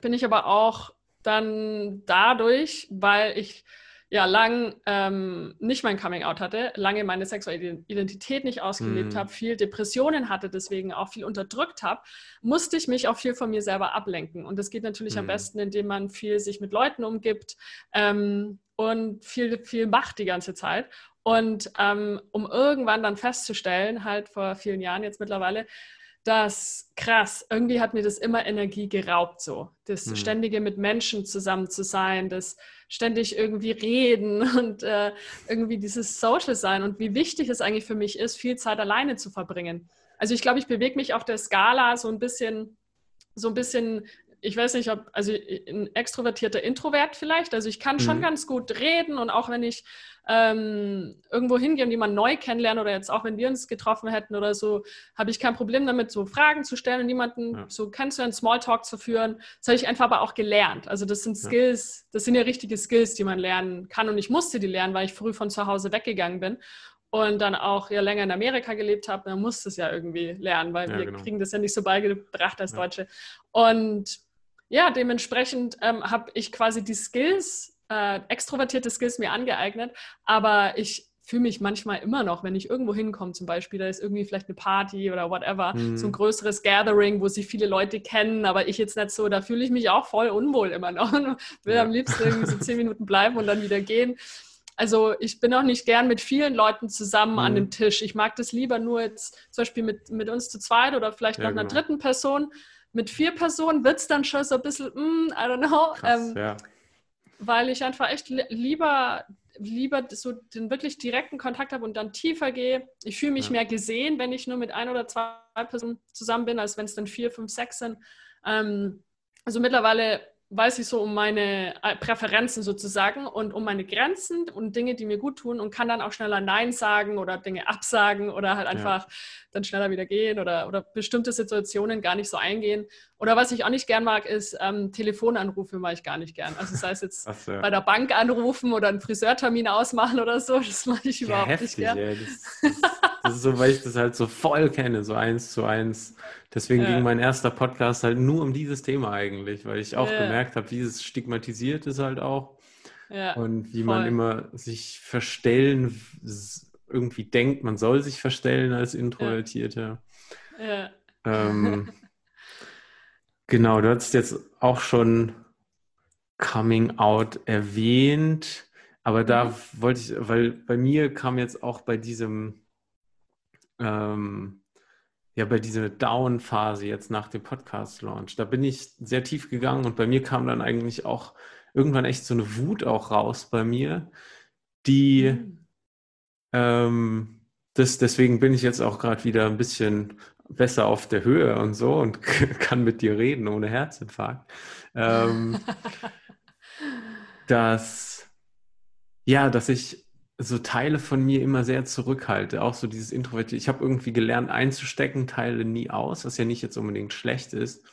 [0.00, 0.90] bin ich aber auch
[1.22, 3.64] dann dadurch, weil ich
[4.10, 9.18] ja lang ähm, nicht mein Coming Out hatte, lange meine sexuelle Identität nicht ausgelebt mhm.
[9.18, 12.00] habe, viel Depressionen hatte, deswegen auch viel unterdrückt habe,
[12.40, 14.46] musste ich mich auch viel von mir selber ablenken.
[14.46, 15.20] Und das geht natürlich mhm.
[15.20, 17.56] am besten, indem man viel sich mit Leuten umgibt
[17.92, 20.88] ähm, und viel, viel macht die ganze Zeit.
[21.22, 25.66] Und ähm, um irgendwann dann festzustellen, halt vor vielen Jahren jetzt mittlerweile,
[26.28, 29.70] dass krass, irgendwie hat mir das immer Energie geraubt, so.
[29.86, 30.16] Das mhm.
[30.16, 35.12] ständige mit Menschen zusammen zu sein, das ständig irgendwie reden und äh,
[35.48, 39.16] irgendwie dieses Social sein und wie wichtig es eigentlich für mich ist, viel Zeit alleine
[39.16, 39.88] zu verbringen.
[40.18, 42.76] Also ich glaube, ich bewege mich auf der Skala so ein bisschen,
[43.34, 44.06] so ein bisschen
[44.40, 47.54] ich weiß nicht, ob, also ein extrovertierter Introvert vielleicht.
[47.54, 48.00] Also ich kann mhm.
[48.00, 49.84] schon ganz gut reden und auch wenn ich
[50.28, 54.36] ähm, irgendwo hingehe und jemanden neu kennenlerne oder jetzt auch wenn wir uns getroffen hätten
[54.36, 54.84] oder so,
[55.16, 57.64] habe ich kein Problem damit, so Fragen zu stellen und jemanden ja.
[57.68, 59.40] so kennenzulernen, Smalltalk zu führen.
[59.58, 60.86] Das habe ich einfach aber auch gelernt.
[60.86, 64.28] Also das sind Skills, das sind ja richtige Skills, die man lernen kann und ich
[64.28, 66.58] musste die lernen, weil ich früh von zu Hause weggegangen bin
[67.10, 70.74] und dann auch ja länger in Amerika gelebt habe, dann musste es ja irgendwie lernen,
[70.74, 71.22] weil ja, wir genau.
[71.22, 73.06] kriegen das ja nicht so beigebracht als Deutsche.
[73.50, 74.20] Und
[74.68, 81.08] ja, dementsprechend ähm, habe ich quasi die Skills, äh, extrovertierte Skills mir angeeignet, aber ich
[81.28, 84.48] fühle mich manchmal immer noch, wenn ich irgendwo hinkomme, zum Beispiel, da ist irgendwie vielleicht
[84.48, 85.98] eine Party oder whatever, mhm.
[85.98, 89.42] so ein größeres Gathering, wo sich viele Leute kennen, aber ich jetzt nicht so, da
[89.42, 91.12] fühle ich mich auch voll unwohl immer noch.
[91.12, 91.82] Will ja.
[91.82, 94.16] am liebsten irgendwie so zehn Minuten bleiben und dann wieder gehen.
[94.74, 97.38] Also ich bin auch nicht gern mit vielen Leuten zusammen mhm.
[97.40, 98.00] an dem Tisch.
[98.00, 101.40] Ich mag das lieber nur jetzt zum Beispiel mit, mit uns zu zweit oder vielleicht
[101.40, 101.60] ja, noch genau.
[101.60, 102.52] einer dritten Person
[102.92, 105.92] mit vier Personen wird es dann schon so ein bisschen, mm, I don't know.
[105.94, 106.56] Krass, ähm, ja.
[107.38, 109.24] Weil ich einfach echt lieber,
[109.58, 112.88] lieber so den wirklich direkten Kontakt habe und dann tiefer gehe.
[113.04, 113.52] Ich fühle mich ja.
[113.52, 115.36] mehr gesehen, wenn ich nur mit ein oder zwei
[115.68, 117.98] Personen zusammen bin, als wenn es dann vier, fünf, sechs sind.
[118.44, 119.02] Ähm,
[119.44, 120.20] also mittlerweile
[120.50, 125.04] weiß ich so um meine äh, Präferenzen sozusagen und um meine Grenzen und Dinge, die
[125.04, 128.66] mir gut tun und kann dann auch schneller Nein sagen oder Dinge absagen oder halt
[128.66, 129.14] einfach ja.
[129.52, 132.86] dann schneller wieder gehen oder, oder bestimmte Situationen gar nicht so eingehen.
[133.20, 136.54] Oder was ich auch nicht gern mag, ist ähm, Telefonanrufe mache ich gar nicht gern.
[136.56, 137.60] Also sei es jetzt so, ja.
[137.60, 141.78] bei der Bank anrufen oder einen Friseurtermin ausmachen oder so, das mache ich überhaupt heftig,
[141.78, 141.98] nicht gern.
[141.98, 142.92] Ja, das, das,
[143.24, 146.14] das ist so, weil ich das halt so voll kenne, so eins zu eins.
[146.54, 146.90] Deswegen ja.
[146.90, 150.22] ging mein erster Podcast halt nur um dieses Thema eigentlich, weil ich auch ja.
[150.22, 152.56] gemerkt habe, wie es stigmatisiert ist halt auch.
[153.10, 153.96] Ja, und wie voll.
[153.96, 156.00] man immer sich verstellen,
[156.88, 159.98] irgendwie denkt, man soll sich verstellen als Introvertierte.
[160.60, 160.90] Ja.
[161.24, 161.92] Ähm,
[163.48, 165.34] genau, du hast jetzt auch schon
[166.38, 168.70] Coming Out erwähnt,
[169.02, 169.54] aber da mhm.
[169.72, 172.62] wollte ich, weil bei mir kam jetzt auch bei diesem
[173.80, 174.62] ähm,
[175.34, 179.96] ja bei dieser Down-Phase jetzt nach dem Podcast-Launch, da bin ich sehr tief gegangen und
[179.96, 181.34] bei mir kam dann eigentlich auch
[181.74, 184.10] irgendwann echt so eine Wut auch raus bei mir,
[184.86, 185.66] die mhm.
[186.52, 187.34] ähm,
[187.74, 191.74] das, deswegen bin ich jetzt auch gerade wieder ein bisschen besser auf der Höhe und
[191.74, 192.22] so und
[192.60, 194.50] kann mit dir reden ohne Herzinfarkt.
[194.94, 195.58] Ähm,
[197.46, 198.28] dass
[199.24, 200.06] ja, dass ich
[200.38, 203.56] so Teile von mir immer sehr zurückhalte, auch so dieses Introvertierte.
[203.56, 207.84] Ich habe irgendwie gelernt einzustecken, Teile nie aus, was ja nicht jetzt unbedingt schlecht ist.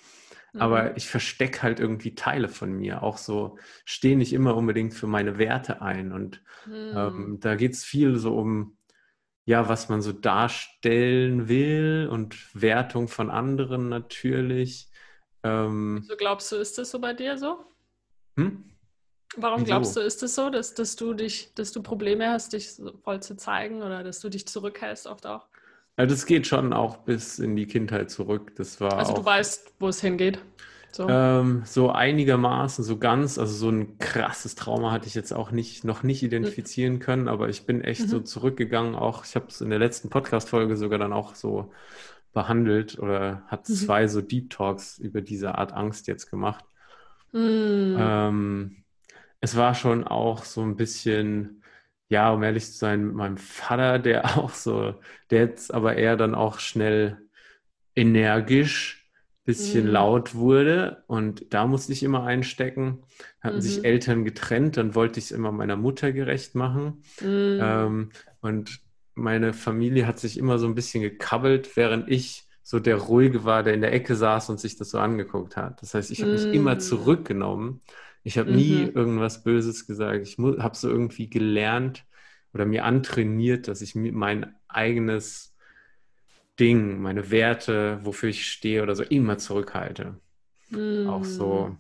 [0.54, 0.62] Mhm.
[0.62, 5.08] Aber ich verstecke halt irgendwie Teile von mir, auch so stehe nicht immer unbedingt für
[5.08, 6.12] meine Werte ein.
[6.14, 6.98] Und ähm, mhm.
[6.98, 8.78] ähm, da geht es viel so um,
[9.46, 14.90] ja, was man so darstellen will und Wertung von anderen natürlich.
[15.44, 17.60] Ähm, so glaubst du, ist das so bei dir so?
[18.38, 18.64] Hm?
[19.38, 19.68] Warum Wieso?
[19.68, 22.70] glaubst du, ist es so, dass, dass du dich, dass du Probleme hast, dich
[23.04, 25.48] voll zu zeigen oder dass du dich zurückhältst oft auch?
[25.98, 28.54] Also das geht schon auch bis in die Kindheit zurück.
[28.56, 30.40] Das war also du weißt, wo es hingeht.
[30.96, 31.10] So.
[31.10, 35.84] Ähm, so einigermaßen, so ganz, also so ein krasses Trauma hatte ich jetzt auch nicht,
[35.84, 38.08] noch nicht identifizieren können, aber ich bin echt mhm.
[38.08, 38.96] so zurückgegangen.
[38.96, 41.74] Auch ich habe es in der letzten Podcast-Folge sogar dann auch so
[42.32, 43.74] behandelt oder hat mhm.
[43.74, 46.64] zwei so Deep Talks über diese Art Angst jetzt gemacht.
[47.34, 47.98] Mhm.
[48.00, 48.84] Ähm,
[49.42, 51.62] es war schon auch so ein bisschen,
[52.08, 54.96] ja, um ehrlich zu sein, mit meinem Vater, der auch so,
[55.30, 57.18] der jetzt aber eher dann auch schnell
[57.98, 59.05] energisch
[59.46, 59.92] bisschen mhm.
[59.92, 63.04] laut wurde und da musste ich immer einstecken.
[63.42, 63.62] Hatten mhm.
[63.62, 67.04] sich Eltern getrennt, dann wollte ich es immer meiner Mutter gerecht machen.
[67.22, 67.60] Mhm.
[67.62, 68.10] Ähm,
[68.42, 68.80] und
[69.14, 73.62] meine Familie hat sich immer so ein bisschen gekabbelt, während ich so der Ruhige war,
[73.62, 75.82] der in der Ecke saß und sich das so angeguckt hat.
[75.84, 76.80] Das heißt, ich habe mich immer mm.
[76.80, 77.82] zurückgenommen.
[78.24, 78.56] Ich habe mhm.
[78.56, 80.28] nie irgendwas Böses gesagt.
[80.28, 82.06] Ich habe so irgendwie gelernt
[82.54, 85.55] oder mir antrainiert, dass ich mein eigenes
[86.60, 90.16] Ding, meine Werte, wofür ich stehe oder so immer zurückhalte.
[90.70, 91.08] Mhm.
[91.08, 91.78] Auch so,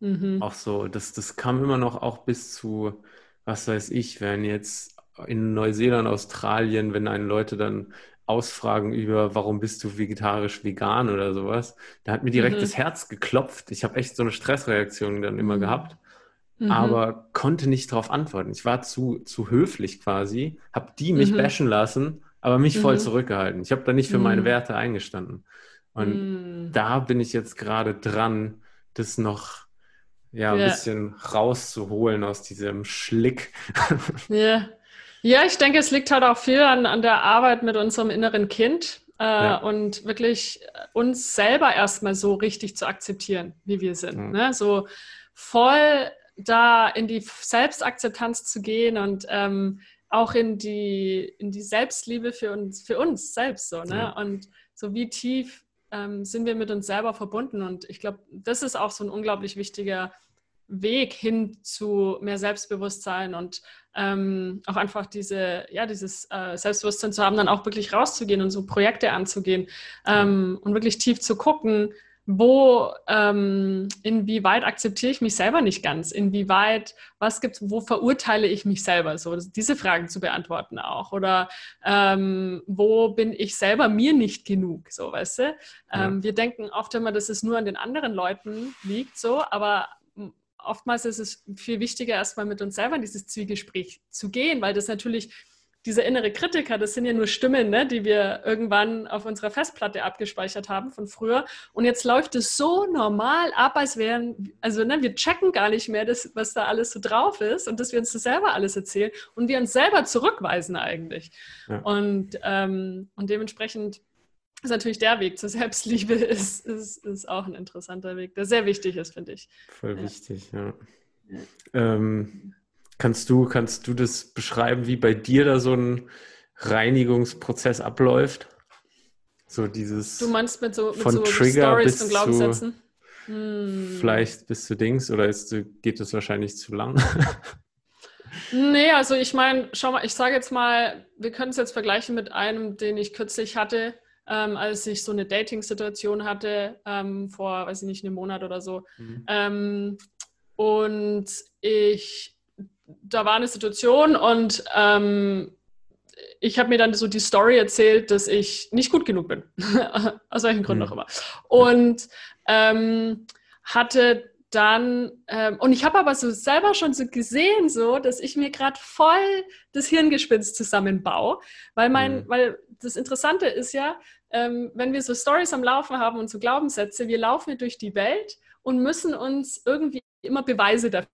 [0.00, 0.42] mhm.
[0.42, 3.02] auch so, das, das kam immer noch auch bis zu,
[3.44, 7.92] was weiß ich, wenn jetzt in Neuseeland, Australien, wenn einen Leute dann
[8.26, 12.60] ausfragen über, warum bist du vegetarisch, vegan oder sowas, da hat mir direkt mhm.
[12.60, 13.70] das Herz geklopft.
[13.70, 15.60] Ich habe echt so eine Stressreaktion dann immer mhm.
[15.60, 15.96] gehabt,
[16.58, 16.70] mhm.
[16.70, 18.50] aber konnte nicht darauf antworten.
[18.50, 21.36] Ich war zu, zu höflich quasi, habe die mich mhm.
[21.36, 23.00] bashen lassen, aber mich voll mhm.
[23.00, 23.62] zurückgehalten.
[23.62, 24.46] Ich habe da nicht für meine mhm.
[24.46, 25.44] Werte eingestanden.
[25.92, 28.62] Und da bin ich jetzt gerade dran,
[28.94, 29.66] das noch
[30.30, 30.66] ja, ein ja.
[30.66, 33.52] bisschen rauszuholen aus diesem Schlick.
[34.28, 34.68] Ja.
[35.22, 38.46] Ja, ich denke, es liegt halt auch viel an, an der Arbeit mit unserem inneren
[38.46, 39.56] Kind äh, ja.
[39.56, 40.60] und wirklich
[40.92, 44.18] uns selber erstmal so richtig zu akzeptieren, wie wir sind.
[44.18, 44.30] Mhm.
[44.30, 44.54] Ne?
[44.54, 44.86] So
[45.34, 49.80] voll da in die Selbstakzeptanz zu gehen und ähm,
[50.16, 53.96] auch in die, in die Selbstliebe für uns, für uns selbst so, ne?
[53.96, 54.10] Ja.
[54.12, 57.62] Und so wie tief ähm, sind wir mit uns selber verbunden.
[57.62, 60.12] Und ich glaube, das ist auch so ein unglaublich wichtiger
[60.68, 63.62] Weg hin zu mehr Selbstbewusstsein und
[63.94, 68.50] ähm, auch einfach diese, ja, dieses äh, Selbstbewusstsein zu haben, dann auch wirklich rauszugehen und
[68.50, 69.68] so Projekte anzugehen
[70.06, 71.92] ähm, und wirklich tief zu gucken,
[72.26, 78.64] wo, ähm, inwieweit akzeptiere ich mich selber nicht ganz, inwieweit, was gibt wo verurteile ich
[78.64, 81.48] mich selber, so diese Fragen zu beantworten auch oder
[81.84, 85.42] ähm, wo bin ich selber mir nicht genug, so weißt du.
[85.42, 85.54] Ja.
[85.92, 89.88] Ähm, wir denken oft immer, dass es nur an den anderen Leuten liegt, so, aber
[90.66, 94.74] oftmals ist es viel wichtiger, erstmal mit uns selber in dieses Zwiegespräch zu gehen, weil
[94.74, 95.32] das natürlich
[95.86, 100.02] dieser innere Kritiker, das sind ja nur Stimmen, ne, die wir irgendwann auf unserer Festplatte
[100.02, 101.44] abgespeichert haben von früher.
[101.72, 105.88] Und jetzt läuft es so normal ab, als wären, also ne, wir checken gar nicht
[105.88, 108.76] mehr, das, was da alles so drauf ist und dass wir uns das selber alles
[108.76, 111.30] erzählen und wir uns selber zurückweisen eigentlich.
[111.68, 111.78] Ja.
[111.78, 114.00] Und, ähm, und dementsprechend
[114.62, 118.66] ist natürlich der Weg zur Selbstliebe ist, ist, ist auch ein interessanter Weg, der sehr
[118.66, 119.48] wichtig ist, finde ich.
[119.68, 120.02] Voll ja.
[120.02, 120.74] wichtig, ja.
[121.28, 121.40] ja.
[121.74, 122.54] Ähm,
[122.98, 126.10] kannst, du, kannst du das beschreiben, wie bei dir da so ein
[126.56, 128.48] Reinigungsprozess abläuft?
[129.46, 130.18] So dieses.
[130.18, 132.72] Du meinst mit so, mit von so Trigger Stories und Glaubenssätzen?
[132.72, 133.96] Zu, hm.
[134.00, 137.00] Vielleicht bis zu Dings oder ist, geht das wahrscheinlich zu lang?
[138.52, 142.14] Nee, also ich meine, schau mal, ich sage jetzt mal, wir können es jetzt vergleichen
[142.14, 143.94] mit einem, den ich kürzlich hatte
[144.28, 148.60] ähm, als ich so eine Dating-Situation hatte, ähm, vor, weiß ich nicht, einem Monat oder
[148.60, 148.84] so.
[148.98, 149.24] Mhm.
[149.28, 149.98] Ähm,
[150.56, 151.26] und
[151.60, 152.35] ich,
[152.86, 155.52] da war eine Situation und ähm,
[156.40, 159.42] ich habe mir dann so die Story erzählt, dass ich nicht gut genug bin.
[160.30, 160.88] Aus welchen Gründen mhm.
[160.88, 161.06] auch immer.
[161.48, 162.08] Und
[162.46, 163.26] ähm,
[163.64, 168.36] hatte dann, ähm, und ich habe aber so selber schon so gesehen, so, dass ich
[168.36, 171.38] mir gerade voll das Hirngespinst zusammenbaue,
[171.74, 172.28] weil mein, mhm.
[172.28, 173.98] weil das Interessante ist ja,
[174.30, 177.94] ähm, wenn wir so Stories am Laufen haben und so Glaubenssätze, wir laufen durch die
[177.94, 181.08] Welt und müssen uns irgendwie immer Beweise dafür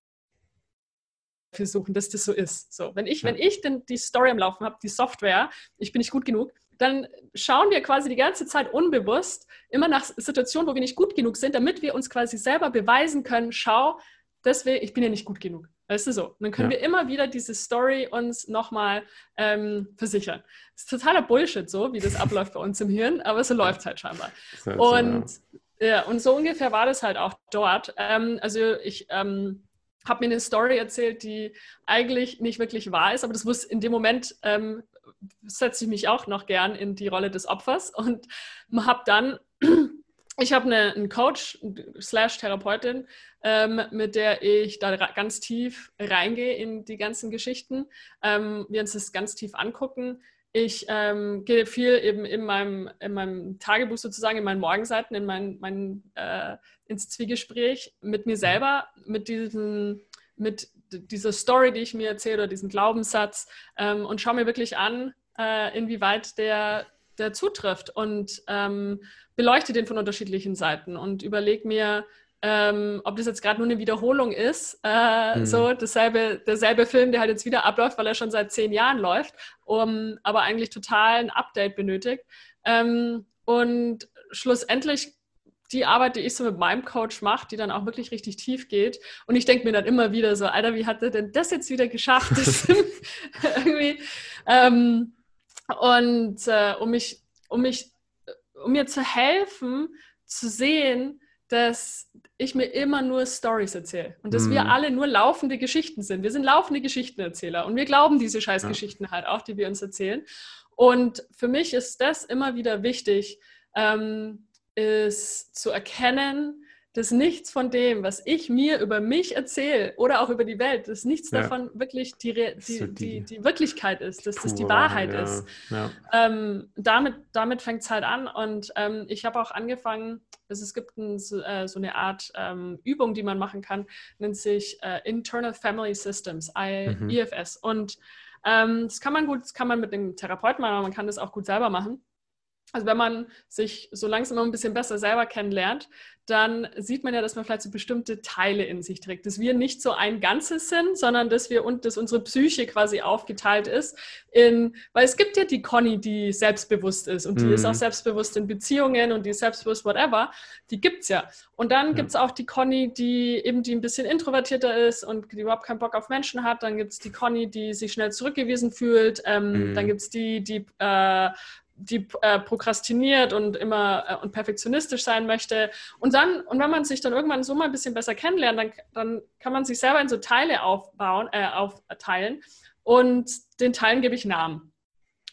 [1.53, 2.73] suchen, dass das so ist.
[2.75, 3.29] So, wenn ich, ja.
[3.29, 6.53] wenn ich denn die Story am Laufen habe, die Software, ich bin nicht gut genug,
[6.79, 11.15] dann schauen wir quasi die ganze Zeit unbewusst immer nach Situationen, wo wir nicht gut
[11.15, 13.99] genug sind, damit wir uns quasi selber beweisen können, schau,
[14.45, 15.69] deswegen, ich bin ja nicht gut genug.
[15.89, 16.29] Weißt du so?
[16.29, 16.79] Und dann können ja.
[16.79, 19.03] wir immer wieder diese Story uns nochmal
[19.37, 20.43] ähm, versichern.
[20.75, 23.81] Das ist totaler Bullshit, so wie das abläuft bei uns im Hirn, aber so läuft
[23.81, 24.33] es halt scheinbar.
[24.65, 25.41] Halt und, so,
[25.81, 25.87] ja.
[25.87, 26.03] ja.
[26.05, 27.95] und so ungefähr war das halt auch dort.
[27.99, 29.65] Ähm, also ich ähm,
[30.05, 31.55] habe mir eine Story erzählt, die
[31.87, 34.83] eigentlich nicht wirklich wahr ist, aber das muss in dem Moment ähm,
[35.45, 38.27] setze ich mich auch noch gern in die Rolle des Opfers und
[38.77, 39.39] habe dann
[40.39, 41.59] ich habe eine, einen Coach
[42.01, 43.07] slash Therapeutin,
[43.43, 47.87] ähm, mit der ich da ganz tief reingehe in die ganzen Geschichten.
[48.23, 50.23] Ähm, wir uns das ganz tief angucken.
[50.53, 55.25] Ich ähm, gehe viel eben in meinem, in meinem Tagebuch sozusagen, in meinen Morgenseiten, in
[55.25, 60.03] mein, mein, äh, ins Zwiegespräch mit mir selber, mit diesem,
[60.37, 63.49] mit dieser Story, die ich mir erzähle, oder diesem Glaubenssatz
[63.79, 66.87] ähm, und schaue mir wirklich an, äh, inwieweit der
[67.19, 69.01] der zutrifft und ähm,
[69.37, 72.07] beleuchte den von unterschiedlichen Seiten und überlege mir,
[72.43, 75.47] ähm, ob das jetzt gerade nur eine Wiederholung ist, äh, mhm.
[75.47, 78.99] so dasselbe, derselbe Film, der halt jetzt wieder abläuft, weil er schon seit zehn Jahren
[78.99, 79.35] läuft,
[79.65, 82.25] um, aber eigentlich total ein Update benötigt.
[82.65, 85.15] Ähm, und schlussendlich
[85.71, 88.69] die Arbeit, die ich so mit meinem Coach mache, die dann auch wirklich richtig tief
[88.69, 88.99] geht.
[89.27, 91.71] Und ich denke mir dann immer wieder so, Alter, wie hat er denn das jetzt
[91.71, 92.33] wieder geschafft?
[93.57, 94.01] irgendwie.
[94.47, 95.15] Ähm,
[95.81, 97.91] und äh, um mich, um mich,
[98.65, 99.89] um mir zu helfen,
[100.27, 102.11] zu sehen, dass
[102.43, 104.51] ich mir immer nur Stories erzähle und dass mm.
[104.51, 104.71] wir mhm.
[104.71, 106.23] alle nur laufende Geschichten sind.
[106.23, 109.13] Wir sind laufende Geschichtenerzähler und wir glauben diese Scheißgeschichten ja.
[109.13, 110.25] halt auch, die wir uns erzählen.
[110.75, 113.39] Und für mich ist das immer wieder wichtig,
[113.75, 116.62] ähm, ist zu erkennen,
[116.95, 120.89] dass nichts von dem, was ich mir über mich erzähle oder auch über die Welt,
[120.89, 121.41] dass nichts ja.
[121.41, 125.23] davon wirklich die, die, so die, die, Wirklichkeit ist, dass das die Wahrheit ja.
[125.23, 125.47] ist.
[125.71, 125.91] Ja.
[126.13, 130.75] Ähm, damit damit fängt es halt an und ähm, ich habe auch angefangen, also es
[130.75, 133.87] gibt ein, so, äh, so, eine Art ähm, Übung, die man machen kann,
[134.19, 137.09] nennt sich äh, Internal Family Systems, I, mhm.
[137.09, 137.97] IFS und
[138.45, 141.07] ähm, das kann man gut, das kann man mit einem Therapeuten machen, aber man kann
[141.07, 142.03] das auch gut selber machen.
[142.73, 145.89] Also wenn man sich so langsam ein bisschen besser selber kennenlernt,
[146.27, 149.55] dann sieht man ja, dass man vielleicht so bestimmte Teile in sich trägt, dass wir
[149.55, 153.99] nicht so ein Ganzes sind, sondern dass wir und dass unsere Psyche quasi aufgeteilt ist
[154.31, 157.55] in, weil es gibt ja die Conny, die selbstbewusst ist und die mhm.
[157.55, 160.31] ist auch selbstbewusst in Beziehungen und die ist selbstbewusst whatever,
[160.71, 161.29] die gibt's ja.
[161.57, 161.93] Und dann ja.
[161.95, 165.81] gibt's auch die Conny, die eben die ein bisschen introvertierter ist und die überhaupt keinen
[165.81, 166.63] Bock auf Menschen hat.
[166.63, 169.23] Dann gibt's die Conny, die sich schnell zurückgewiesen fühlt.
[169.25, 169.75] Ähm, mhm.
[169.75, 171.29] Dann gibt's die, die äh,
[171.75, 175.71] die äh, prokrastiniert und immer äh, und perfektionistisch sein möchte.
[175.99, 178.73] Und dann, und wenn man sich dann irgendwann so mal ein bisschen besser kennenlernt, dann,
[178.95, 182.43] dann kann man sich selber in so Teile aufbauen, äh, aufteilen
[182.83, 184.73] und den Teilen gebe ich Namen.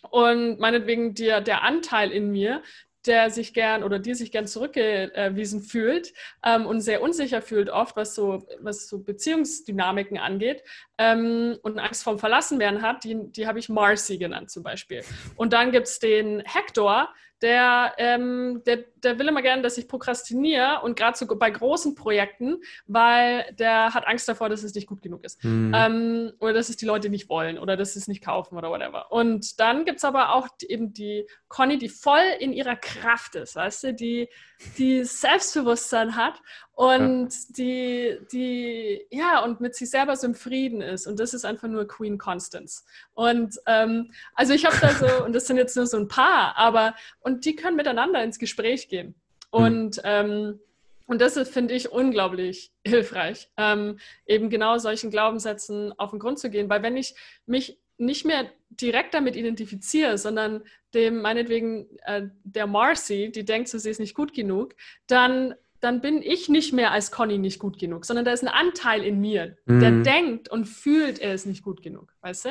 [0.10, 2.64] Und meinetwegen der, der Anteil in mir,
[3.06, 7.96] der sich gern oder die sich gern zurückgewiesen fühlt ähm, und sehr unsicher fühlt, oft
[7.96, 10.64] was so, was so Beziehungsdynamiken angeht
[10.98, 15.04] ähm, und Angst vorm Verlassenwerden hat, die, die habe ich Marcy genannt zum Beispiel.
[15.36, 17.10] Und dann gibt es den Hector,
[17.42, 21.96] der, ähm, der, der will immer gerne, dass ich prokrastiniere und gerade so bei großen
[21.96, 25.44] Projekten, weil der hat Angst davor, dass es nicht gut genug ist.
[25.44, 25.72] Mhm.
[25.76, 28.70] Ähm, oder dass es die Leute nicht wollen oder dass sie es nicht kaufen oder
[28.70, 29.12] whatever.
[29.12, 33.56] Und dann gibt es aber auch eben die Conny, die voll in ihrer Kraft ist,
[33.56, 34.30] weißt du, die,
[34.78, 36.42] die Selbstbewusstsein hat
[36.74, 37.40] und ja.
[37.50, 41.08] die, die, ja, und mit sich selber so im Frieden ist.
[41.08, 42.84] Und das ist einfach nur Queen Constance.
[43.14, 46.58] Und ähm, also ich habe da so, und das sind jetzt nur so ein paar,
[46.58, 49.16] aber, und die können miteinander ins Gespräch gehen.
[49.54, 49.64] Hm.
[49.64, 50.04] Und, mhm.
[50.04, 50.60] ähm,
[51.08, 53.98] und das finde ich unglaublich hilfreich, ähm,
[54.28, 56.70] eben genau solchen Glaubenssätzen auf den Grund zu gehen.
[56.70, 63.32] Weil wenn ich mich nicht mehr direkt damit identifiziere, sondern dem meinetwegen äh, der Marcy,
[63.32, 64.76] die denkt, sie ist nicht gut genug,
[65.08, 68.50] dann dann bin ich nicht mehr als Conny nicht gut genug, sondern da ist ein
[68.50, 69.80] Anteil in mir, mhm.
[69.80, 72.50] der denkt und fühlt, er ist nicht gut genug, weißt du?